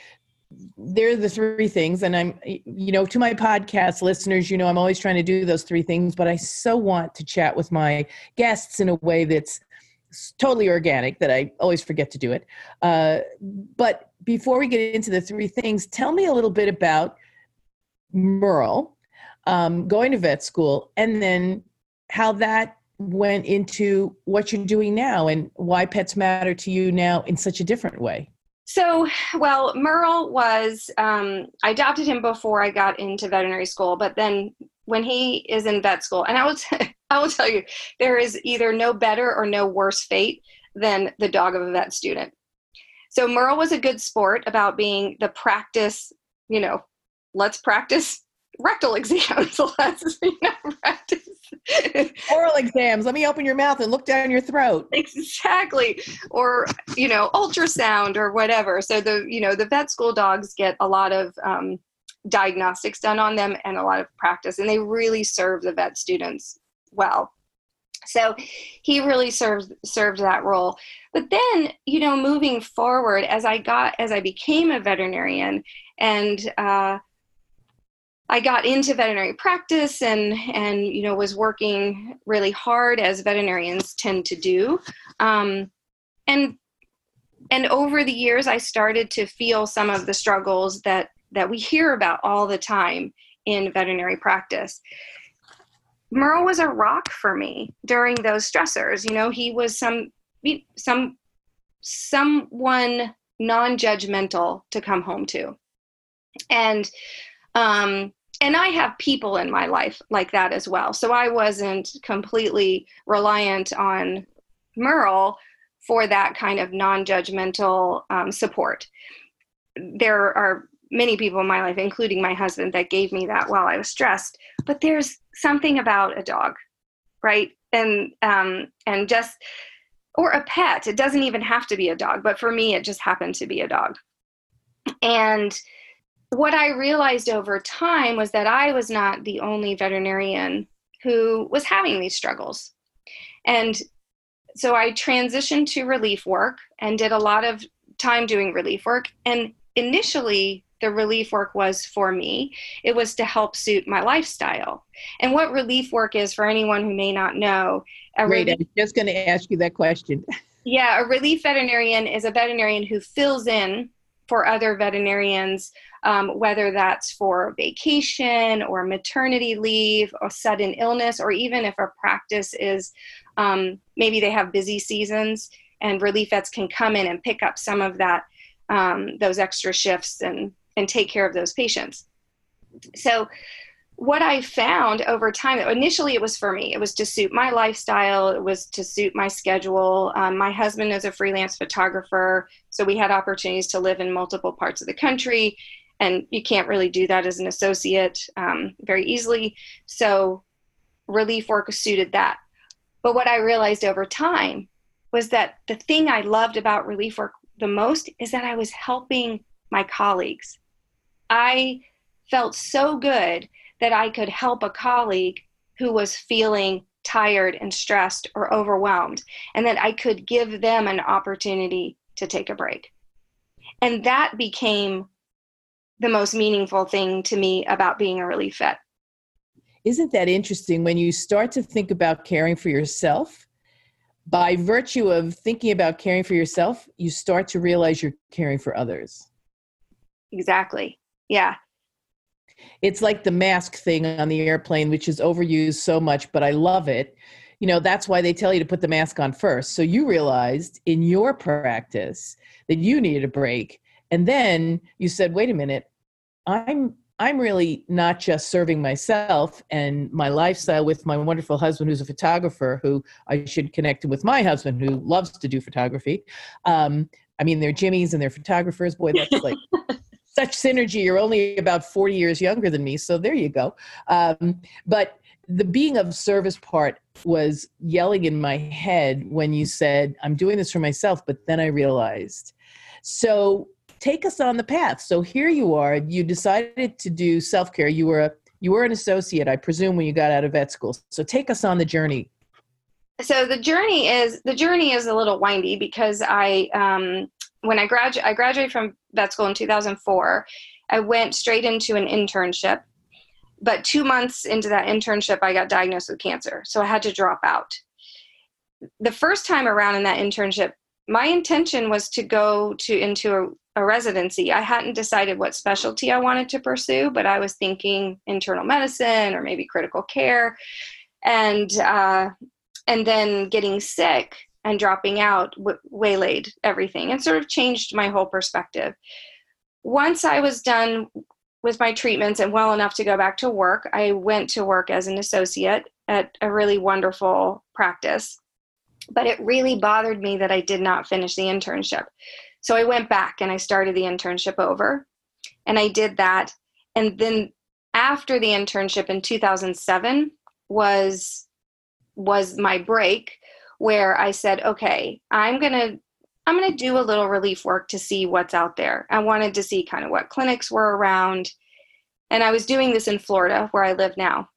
There 0.76 1.12
are 1.12 1.16
the 1.16 1.28
three 1.28 1.68
things 1.68 2.02
and 2.02 2.16
i'm 2.16 2.38
you 2.44 2.90
know 2.90 3.06
to 3.06 3.20
my 3.20 3.32
podcast 3.32 4.02
listeners 4.02 4.50
you 4.50 4.58
know 4.58 4.66
i'm 4.66 4.76
always 4.76 4.98
trying 4.98 5.14
to 5.14 5.22
do 5.22 5.44
those 5.44 5.62
three 5.62 5.82
things 5.82 6.16
but 6.16 6.26
i 6.26 6.34
so 6.34 6.76
want 6.76 7.14
to 7.14 7.24
chat 7.24 7.54
with 7.54 7.70
my 7.70 8.04
guests 8.36 8.80
in 8.80 8.88
a 8.88 8.96
way 8.96 9.24
that's 9.24 9.60
totally 10.38 10.68
organic 10.68 11.20
that 11.20 11.30
i 11.30 11.52
always 11.60 11.84
forget 11.84 12.10
to 12.10 12.18
do 12.18 12.32
it. 12.32 12.46
Uh, 12.82 13.20
but 13.76 14.10
before 14.24 14.58
we 14.58 14.66
get 14.66 14.92
into 14.92 15.10
the 15.10 15.20
three 15.20 15.46
things 15.46 15.86
tell 15.86 16.10
me 16.10 16.26
a 16.26 16.32
little 16.32 16.50
bit 16.50 16.68
about 16.68 17.16
merle 18.12 18.96
um, 19.46 19.88
going 19.88 20.12
to 20.12 20.18
vet 20.18 20.42
school 20.42 20.92
and 20.96 21.22
then 21.22 21.62
how 22.10 22.32
that 22.32 22.76
went 22.98 23.46
into 23.46 24.14
what 24.24 24.52
you're 24.52 24.66
doing 24.66 24.94
now 24.94 25.28
and 25.28 25.50
why 25.54 25.86
pets 25.86 26.16
matter 26.16 26.54
to 26.54 26.70
you 26.70 26.92
now 26.92 27.22
in 27.22 27.36
such 27.36 27.60
a 27.60 27.64
different 27.64 28.00
way. 28.00 28.30
So, 28.66 29.08
well, 29.38 29.74
Merle 29.74 30.30
was, 30.30 30.90
um, 30.96 31.46
I 31.64 31.70
adopted 31.70 32.06
him 32.06 32.22
before 32.22 32.62
I 32.62 32.70
got 32.70 33.00
into 33.00 33.26
veterinary 33.26 33.66
school, 33.66 33.96
but 33.96 34.14
then 34.14 34.54
when 34.84 35.02
he 35.02 35.38
is 35.48 35.66
in 35.66 35.82
vet 35.82 36.04
school, 36.04 36.24
and 36.24 36.38
I 36.38 36.46
will, 36.46 36.54
t- 36.54 36.94
I 37.10 37.20
will 37.20 37.30
tell 37.30 37.48
you, 37.48 37.64
there 37.98 38.16
is 38.16 38.38
either 38.44 38.72
no 38.72 38.92
better 38.92 39.34
or 39.34 39.44
no 39.44 39.66
worse 39.66 40.04
fate 40.04 40.42
than 40.76 41.12
the 41.18 41.28
dog 41.28 41.56
of 41.56 41.62
a 41.62 41.72
vet 41.72 41.92
student. 41.92 42.32
So, 43.10 43.26
Merle 43.26 43.56
was 43.56 43.72
a 43.72 43.78
good 43.78 44.00
sport 44.00 44.44
about 44.46 44.76
being 44.76 45.16
the 45.18 45.30
practice, 45.30 46.12
you 46.48 46.60
know, 46.60 46.84
let's 47.34 47.58
practice 47.58 48.24
rectal 48.58 48.94
exams. 48.96 49.58
let's 49.78 50.18
you 50.22 50.38
know, 50.42 50.72
practice 50.82 51.28
oral 52.32 52.54
exams. 52.54 53.04
Let 53.04 53.14
me 53.14 53.26
open 53.26 53.44
your 53.44 53.54
mouth 53.54 53.80
and 53.80 53.90
look 53.90 54.04
down 54.04 54.30
your 54.30 54.40
throat. 54.40 54.88
Exactly. 54.92 56.00
Or 56.30 56.66
you 56.96 57.08
know 57.08 57.30
ultrasound 57.34 58.16
or 58.16 58.32
whatever. 58.32 58.80
So 58.80 59.00
the 59.00 59.26
you 59.28 59.40
know 59.40 59.54
the 59.54 59.66
vet 59.66 59.90
school 59.90 60.12
dogs 60.12 60.54
get 60.54 60.76
a 60.80 60.88
lot 60.88 61.12
of 61.12 61.34
um, 61.44 61.78
diagnostics 62.28 63.00
done 63.00 63.18
on 63.18 63.36
them 63.36 63.56
and 63.64 63.76
a 63.76 63.82
lot 63.82 64.00
of 64.00 64.06
practice 64.18 64.58
and 64.58 64.68
they 64.68 64.78
really 64.78 65.24
serve 65.24 65.62
the 65.62 65.72
vet 65.72 65.96
students 65.96 66.58
well. 66.92 67.32
So 68.06 68.34
he 68.82 69.00
really 69.00 69.30
served 69.30 69.72
served 69.84 70.20
that 70.20 70.44
role. 70.44 70.76
But 71.12 71.30
then 71.30 71.72
you 71.86 72.00
know 72.00 72.16
moving 72.16 72.60
forward 72.60 73.24
as 73.24 73.44
i 73.44 73.58
got 73.58 73.94
as 73.98 74.12
i 74.12 74.20
became 74.20 74.70
a 74.70 74.80
veterinarian 74.80 75.62
and 75.98 76.52
uh, 76.56 76.98
I 78.30 78.38
got 78.38 78.64
into 78.64 78.94
veterinary 78.94 79.34
practice 79.34 80.02
and 80.02 80.32
and 80.54 80.86
you 80.86 81.02
know 81.02 81.16
was 81.16 81.36
working 81.36 82.16
really 82.26 82.52
hard 82.52 83.00
as 83.00 83.20
veterinarians 83.20 83.94
tend 83.94 84.24
to 84.26 84.36
do, 84.36 84.78
um, 85.18 85.70
and 86.28 86.56
and 87.50 87.66
over 87.66 88.04
the 88.04 88.12
years 88.12 88.46
I 88.46 88.58
started 88.58 89.10
to 89.12 89.26
feel 89.26 89.66
some 89.66 89.90
of 89.90 90.06
the 90.06 90.14
struggles 90.14 90.80
that 90.82 91.08
that 91.32 91.50
we 91.50 91.58
hear 91.58 91.92
about 91.92 92.20
all 92.22 92.46
the 92.46 92.56
time 92.56 93.12
in 93.46 93.72
veterinary 93.72 94.16
practice. 94.16 94.80
Merle 96.12 96.44
was 96.44 96.60
a 96.60 96.68
rock 96.68 97.10
for 97.10 97.36
me 97.36 97.74
during 97.84 98.14
those 98.14 98.48
stressors. 98.48 99.08
You 99.08 99.14
know, 99.14 99.30
he 99.30 99.50
was 99.50 99.76
some 99.76 100.12
some 100.76 101.18
someone 101.80 103.12
non-judgmental 103.40 104.62
to 104.70 104.80
come 104.80 105.02
home 105.02 105.26
to, 105.26 105.56
and 106.48 106.88
um, 107.56 108.12
and 108.40 108.56
I 108.56 108.68
have 108.68 108.98
people 108.98 109.36
in 109.36 109.50
my 109.50 109.66
life 109.66 110.00
like 110.10 110.32
that 110.32 110.52
as 110.52 110.66
well. 110.66 110.92
So 110.92 111.12
I 111.12 111.28
wasn't 111.28 111.90
completely 112.02 112.86
reliant 113.06 113.72
on 113.74 114.26
Merle 114.76 115.38
for 115.86 116.06
that 116.06 116.34
kind 116.36 116.58
of 116.58 116.72
non 116.72 117.04
judgmental 117.04 118.02
um, 118.10 118.32
support. 118.32 118.86
There 119.76 120.36
are 120.36 120.68
many 120.90 121.16
people 121.16 121.40
in 121.40 121.46
my 121.46 121.62
life, 121.62 121.78
including 121.78 122.20
my 122.20 122.34
husband, 122.34 122.72
that 122.72 122.90
gave 122.90 123.12
me 123.12 123.26
that 123.26 123.48
while 123.48 123.66
I 123.66 123.76
was 123.76 123.88
stressed. 123.88 124.38
But 124.66 124.80
there's 124.80 125.18
something 125.34 125.78
about 125.78 126.18
a 126.18 126.22
dog, 126.22 126.54
right? 127.22 127.50
And 127.72 128.12
um, 128.22 128.68
and 128.86 129.08
just 129.08 129.36
or 130.14 130.30
a 130.30 130.44
pet. 130.44 130.86
It 130.86 130.96
doesn't 130.96 131.22
even 131.22 131.40
have 131.40 131.66
to 131.68 131.76
be 131.76 131.90
a 131.90 131.96
dog, 131.96 132.22
but 132.22 132.38
for 132.38 132.50
me, 132.50 132.74
it 132.74 132.84
just 132.84 133.00
happened 133.00 133.34
to 133.36 133.46
be 133.46 133.60
a 133.60 133.68
dog. 133.68 133.96
And 135.02 135.58
what 136.30 136.54
I 136.54 136.70
realized 136.70 137.28
over 137.28 137.58
time 137.60 138.16
was 138.16 138.30
that 138.30 138.46
I 138.46 138.72
was 138.72 138.88
not 138.90 139.24
the 139.24 139.40
only 139.40 139.74
veterinarian 139.74 140.66
who 141.02 141.48
was 141.50 141.64
having 141.64 142.00
these 142.00 142.14
struggles. 142.14 142.72
And 143.46 143.80
so 144.56 144.74
I 144.74 144.92
transitioned 144.92 145.66
to 145.72 145.84
relief 145.84 146.26
work 146.26 146.58
and 146.78 146.98
did 146.98 147.12
a 147.12 147.18
lot 147.18 147.44
of 147.44 147.64
time 147.98 148.26
doing 148.26 148.52
relief 148.52 148.84
work. 148.84 149.06
And 149.24 149.52
initially, 149.76 150.64
the 150.80 150.90
relief 150.90 151.32
work 151.32 151.54
was 151.54 151.84
for 151.84 152.10
me. 152.12 152.54
It 152.84 152.94
was 152.94 153.14
to 153.16 153.24
help 153.24 153.54
suit 153.54 153.86
my 153.86 154.00
lifestyle. 154.00 154.84
And 155.20 155.32
what 155.32 155.52
relief 155.52 155.92
work 155.92 156.14
is, 156.14 156.32
for 156.32 156.48
anyone 156.48 156.84
who 156.84 156.94
may 156.94 157.12
not 157.12 157.36
know, 157.36 157.84
Great. 158.16 158.46
Relief- 158.46 158.60
I'm 158.60 158.68
just 158.76 158.94
going 158.94 159.06
to 159.06 159.28
ask 159.28 159.50
you 159.50 159.56
that 159.58 159.74
question. 159.74 160.24
Yeah, 160.62 161.02
a 161.02 161.08
relief 161.08 161.42
veterinarian 161.42 162.06
is 162.06 162.26
a 162.26 162.30
veterinarian 162.30 162.82
who 162.82 163.00
fills 163.00 163.46
in 163.46 163.88
for 164.30 164.46
other 164.46 164.76
veterinarians, 164.76 165.72
um, 166.04 166.38
whether 166.38 166.70
that's 166.70 167.10
for 167.10 167.52
vacation 167.56 168.62
or 168.62 168.84
maternity 168.84 169.56
leave 169.56 170.14
or 170.22 170.30
sudden 170.30 170.72
illness, 170.74 171.18
or 171.18 171.32
even 171.32 171.64
if 171.64 171.74
a 171.80 171.88
practice 172.00 172.54
is 172.54 172.92
um, 173.36 173.80
maybe 173.96 174.20
they 174.20 174.30
have 174.30 174.52
busy 174.52 174.78
seasons 174.78 175.50
and 175.80 176.00
relief 176.00 176.30
vets 176.30 176.48
can 176.48 176.68
come 176.68 176.94
in 176.94 177.08
and 177.08 177.24
pick 177.24 177.42
up 177.42 177.58
some 177.58 177.82
of 177.82 177.98
that 177.98 178.22
um, 178.68 179.18
those 179.18 179.40
extra 179.40 179.72
shifts 179.72 180.22
and 180.22 180.52
and 180.76 180.88
take 180.88 181.08
care 181.10 181.26
of 181.26 181.34
those 181.34 181.52
patients. 181.52 182.06
So 182.94 183.28
what 184.00 184.22
I 184.22 184.40
found 184.40 185.02
over 185.02 185.30
time, 185.30 185.58
initially 185.58 186.14
it 186.14 186.22
was 186.22 186.38
for 186.38 186.52
me. 186.52 186.72
It 186.72 186.80
was 186.80 186.94
to 186.94 187.04
suit 187.04 187.34
my 187.34 187.50
lifestyle. 187.50 188.28
It 188.28 188.42
was 188.42 188.64
to 188.68 188.82
suit 188.82 189.14
my 189.14 189.28
schedule. 189.28 190.10
Um, 190.16 190.38
my 190.38 190.50
husband 190.50 190.90
is 190.90 191.04
a 191.04 191.12
freelance 191.12 191.58
photographer, 191.58 192.48
so 192.70 192.82
we 192.82 192.96
had 192.96 193.10
opportunities 193.10 193.66
to 193.68 193.78
live 193.78 194.00
in 194.00 194.10
multiple 194.10 194.54
parts 194.54 194.80
of 194.80 194.86
the 194.86 194.94
country, 194.94 195.54
and 196.00 196.26
you 196.30 196.42
can't 196.42 196.66
really 196.66 196.88
do 196.88 197.06
that 197.08 197.26
as 197.26 197.40
an 197.40 197.46
associate 197.46 198.18
um, 198.38 198.74
very 198.80 199.04
easily. 199.04 199.54
So 199.84 200.44
relief 201.06 201.50
work 201.50 201.70
suited 201.70 202.12
that. 202.12 202.38
But 203.02 203.14
what 203.14 203.28
I 203.28 203.36
realized 203.36 203.84
over 203.84 204.06
time 204.06 204.68
was 205.12 205.28
that 205.28 205.58
the 205.68 205.74
thing 205.74 206.08
I 206.08 206.22
loved 206.22 206.56
about 206.56 206.86
relief 206.86 207.18
work 207.18 207.32
the 207.58 207.68
most 207.68 208.08
is 208.18 208.30
that 208.30 208.44
I 208.44 208.56
was 208.56 208.70
helping 208.70 209.44
my 209.70 209.82
colleagues. 209.82 210.58
I 211.28 211.80
felt 212.30 212.54
so 212.54 212.96
good 212.96 213.46
that 213.80 213.92
I 213.92 214.10
could 214.10 214.28
help 214.28 214.62
a 214.62 214.70
colleague 214.70 215.40
who 215.78 215.92
was 215.92 216.16
feeling 216.16 216.84
tired 217.04 217.56
and 217.60 217.72
stressed 217.72 218.28
or 218.34 218.52
overwhelmed, 218.52 219.22
and 219.54 219.64
that 219.66 219.82
I 219.82 219.92
could 219.92 220.26
give 220.26 220.60
them 220.60 220.86
an 220.86 221.00
opportunity 221.00 221.96
to 222.16 222.26
take 222.26 222.50
a 222.50 222.54
break. 222.54 222.92
And 223.80 224.04
that 224.04 224.34
became 224.36 225.08
the 226.00 226.08
most 226.08 226.34
meaningful 226.34 226.84
thing 226.84 227.22
to 227.24 227.36
me 227.36 227.64
about 227.66 227.98
being 227.98 228.20
a 228.20 228.26
relief 228.26 228.58
vet. 228.58 228.78
Isn't 229.84 230.12
that 230.12 230.28
interesting 230.28 230.84
when 230.84 230.98
you 230.98 231.10
start 231.10 231.52
to 231.52 231.62
think 231.62 231.90
about 231.90 232.24
caring 232.24 232.56
for 232.56 232.68
yourself? 232.68 233.46
By 234.26 234.56
virtue 234.56 235.10
of 235.10 235.34
thinking 235.34 235.72
about 235.72 235.98
caring 235.98 236.22
for 236.22 236.34
yourself, 236.34 236.86
you 236.98 237.10
start 237.10 237.48
to 237.48 237.60
realize 237.60 238.02
you're 238.02 238.12
caring 238.30 238.58
for 238.58 238.76
others. 238.76 239.26
Exactly. 240.30 240.98
Yeah 241.28 241.54
it's 242.82 243.02
like 243.02 243.24
the 243.24 243.30
mask 243.30 243.76
thing 243.76 244.06
on 244.06 244.28
the 244.28 244.40
airplane 244.40 244.90
which 244.90 245.08
is 245.08 245.20
overused 245.20 245.74
so 245.74 246.00
much 246.00 246.30
but 246.32 246.42
i 246.42 246.50
love 246.50 246.88
it. 246.88 247.16
You 247.60 247.66
know 247.66 247.78
that's 247.78 248.08
why 248.08 248.22
they 248.22 248.32
tell 248.32 248.54
you 248.54 248.58
to 248.58 248.66
put 248.66 248.80
the 248.80 248.88
mask 248.88 249.20
on 249.20 249.32
first. 249.32 249.74
So 249.74 249.82
you 249.82 250.06
realized 250.06 250.80
in 250.86 251.02
your 251.02 251.34
practice 251.34 252.36
that 252.68 252.78
you 252.78 253.00
needed 253.00 253.24
a 253.24 253.28
break. 253.28 253.80
And 254.10 254.26
then 254.26 254.80
you 254.98 255.08
said 255.08 255.34
wait 255.34 255.50
a 255.50 255.54
minute. 255.54 255.84
I'm 256.46 256.94
i'm 257.18 257.38
really 257.38 257.84
not 257.86 258.18
just 258.18 258.48
serving 258.48 258.80
myself 258.80 259.62
and 259.70 260.10
my 260.10 260.30
lifestyle 260.30 260.86
with 260.86 261.04
my 261.04 261.18
wonderful 261.18 261.58
husband 261.58 261.90
who's 261.90 262.00
a 262.00 262.06
photographer 262.06 262.80
who 262.82 263.04
i 263.28 263.44
should 263.44 263.74
connect 263.74 264.06
with 264.06 264.24
my 264.24 264.42
husband 264.42 264.80
who 264.80 264.96
loves 265.00 265.30
to 265.30 265.46
do 265.46 265.60
photography. 265.60 266.24
Um, 266.64 267.10
i 267.38 267.44
mean 267.44 267.60
they're 267.60 267.72
jimmies 267.72 268.14
and 268.14 268.22
they're 268.22 268.30
photographers. 268.30 268.94
Boy 268.94 269.12
that's 269.12 269.44
like 269.44 269.58
such 270.40 270.56
synergy. 270.56 271.04
You're 271.04 271.18
only 271.18 271.56
about 271.56 271.84
40 271.84 272.14
years 272.14 272.40
younger 272.40 272.70
than 272.70 272.82
me, 272.82 272.96
so 272.96 273.18
there 273.18 273.34
you 273.34 273.48
go. 273.48 273.76
Um, 274.08 274.60
but 274.86 275.18
the 275.48 275.64
being 275.64 275.96
of 275.98 276.14
service 276.14 276.56
part 276.58 277.00
was 277.24 277.68
yelling 277.80 278.24
in 278.24 278.40
my 278.40 278.56
head 278.56 279.30
when 279.30 279.52
you 279.52 279.66
said, 279.66 280.14
I'm 280.22 280.36
doing 280.36 280.56
this 280.56 280.72
for 280.72 280.78
myself, 280.78 281.26
but 281.26 281.36
then 281.46 281.60
I 281.60 281.66
realized. 281.66 282.54
So 283.02 283.68
take 283.98 284.24
us 284.24 284.40
on 284.40 284.56
the 284.56 284.64
path. 284.64 285.00
So 285.00 285.20
here 285.20 285.48
you 285.48 285.74
are, 285.74 285.96
you 285.96 286.24
decided 286.24 286.98
to 286.98 287.10
do 287.10 287.40
self 287.40 287.72
care. 287.72 287.88
You 287.88 288.06
were 288.06 288.20
a 288.20 288.30
you 288.62 288.72
were 288.72 288.84
an 288.84 288.92
associate, 288.92 289.48
I 289.48 289.56
presume, 289.56 289.96
when 289.96 290.04
you 290.04 290.12
got 290.12 290.30
out 290.30 290.44
of 290.44 290.52
vet 290.52 290.70
school. 290.70 290.94
So 291.08 291.22
take 291.22 291.48
us 291.48 291.64
on 291.64 291.78
the 291.78 291.84
journey. 291.84 292.30
So 293.22 293.46
the 293.46 293.58
journey 293.58 294.08
is 294.08 294.42
the 294.44 294.54
journey 294.54 294.92
is 294.92 295.06
a 295.06 295.14
little 295.14 295.40
windy 295.40 295.76
because 295.76 296.22
I 296.22 296.68
um, 296.74 297.30
when 297.62 297.78
I 297.78 297.86
graduated, 297.86 298.28
I 298.28 298.34
graduated 298.34 298.72
from 298.72 298.96
vet 299.12 299.32
school 299.32 299.46
in 299.46 299.54
2004. 299.54 300.46
I 300.90 301.00
went 301.00 301.34
straight 301.34 301.64
into 301.64 301.96
an 301.96 302.06
internship, 302.06 302.82
but 303.60 303.84
two 303.84 304.04
months 304.04 304.44
into 304.44 304.68
that 304.70 304.86
internship, 304.86 305.38
I 305.42 305.52
got 305.52 305.68
diagnosed 305.68 306.08
with 306.08 306.18
cancer, 306.18 306.62
so 306.64 306.80
I 306.80 306.86
had 306.86 307.02
to 307.02 307.12
drop 307.12 307.40
out. 307.44 307.78
The 308.98 309.12
first 309.12 309.46
time 309.46 309.68
around 309.68 309.96
in 309.96 310.04
that 310.04 310.18
internship, 310.18 310.72
my 311.06 311.26
intention 311.26 311.90
was 311.90 312.08
to 312.10 312.22
go 312.22 312.74
to 312.74 312.98
into 312.98 313.34
a, 313.34 313.80
a 313.80 313.84
residency. 313.84 314.52
I 314.52 314.60
hadn't 314.60 314.94
decided 314.94 315.38
what 315.38 315.54
specialty 315.54 316.10
I 316.10 316.18
wanted 316.18 316.48
to 316.50 316.60
pursue, 316.60 317.10
but 317.10 317.26
I 317.26 317.38
was 317.38 317.54
thinking 317.54 318.18
internal 318.26 318.64
medicine 318.64 319.34
or 319.34 319.42
maybe 319.42 319.66
critical 319.66 320.02
care, 320.02 320.56
and 321.24 321.70
uh, 321.78 322.30
and 322.86 323.06
then 323.06 323.48
getting 323.48 323.80
sick 323.80 324.34
and 324.64 324.78
dropping 324.78 325.20
out 325.20 325.54
w- 325.56 325.78
waylaid 325.90 326.52
everything 326.64 327.10
and 327.10 327.22
sort 327.22 327.38
of 327.38 327.48
changed 327.48 327.94
my 327.94 328.08
whole 328.08 328.26
perspective. 328.26 328.94
Once 329.82 330.24
I 330.24 330.40
was 330.40 330.62
done 330.62 331.06
with 331.62 331.80
my 331.80 331.92
treatments 331.92 332.40
and 332.40 332.52
well 332.52 332.72
enough 332.72 332.94
to 332.94 333.04
go 333.04 333.16
back 333.16 333.36
to 333.38 333.50
work, 333.50 333.88
I 333.92 334.12
went 334.12 334.50
to 334.50 334.64
work 334.64 334.90
as 334.90 335.06
an 335.06 335.18
associate 335.18 335.84
at 336.08 336.36
a 336.40 336.50
really 336.50 336.78
wonderful 336.78 337.64
practice. 337.74 338.38
But 339.10 339.26
it 339.26 339.40
really 339.40 339.78
bothered 339.78 340.20
me 340.20 340.36
that 340.38 340.52
I 340.52 340.60
did 340.60 340.80
not 340.80 341.06
finish 341.06 341.34
the 341.34 341.44
internship. 341.44 342.04
So 342.60 342.76
I 342.76 342.84
went 342.84 343.08
back 343.08 343.36
and 343.40 343.50
I 343.50 343.56
started 343.56 343.94
the 343.94 344.02
internship 344.02 344.58
over. 344.58 345.06
And 345.66 345.78
I 345.78 345.88
did 345.88 346.16
that. 346.18 346.52
And 346.94 347.18
then 347.18 347.52
after 347.94 348.38
the 348.38 348.48
internship 348.48 349.06
in 349.06 349.20
2007 349.20 350.30
was 350.68 351.46
was 352.16 352.58
my 352.58 352.76
break 352.76 353.32
where 353.80 354.20
I 354.20 354.30
said, 354.30 354.60
okay, 354.62 355.22
I'm 355.30 355.58
going 355.58 355.72
to 355.72 355.98
I'm 356.46 356.58
going 356.58 356.70
to 356.70 356.76
do 356.76 356.98
a 356.98 357.00
little 357.00 357.28
relief 357.28 357.64
work 357.64 357.88
to 357.88 357.98
see 357.98 358.26
what's 358.26 358.54
out 358.54 358.76
there. 358.76 359.06
I 359.10 359.20
wanted 359.20 359.54
to 359.54 359.62
see 359.62 359.84
kind 359.84 360.04
of 360.04 360.10
what 360.10 360.28
clinics 360.28 360.70
were 360.70 360.96
around. 360.96 361.50
And 362.30 362.42
I 362.42 362.50
was 362.50 362.66
doing 362.66 362.92
this 362.92 363.08
in 363.08 363.18
Florida 363.18 363.68
where 363.70 363.84
I 363.84 363.92
live 363.92 364.16
now. 364.16 364.48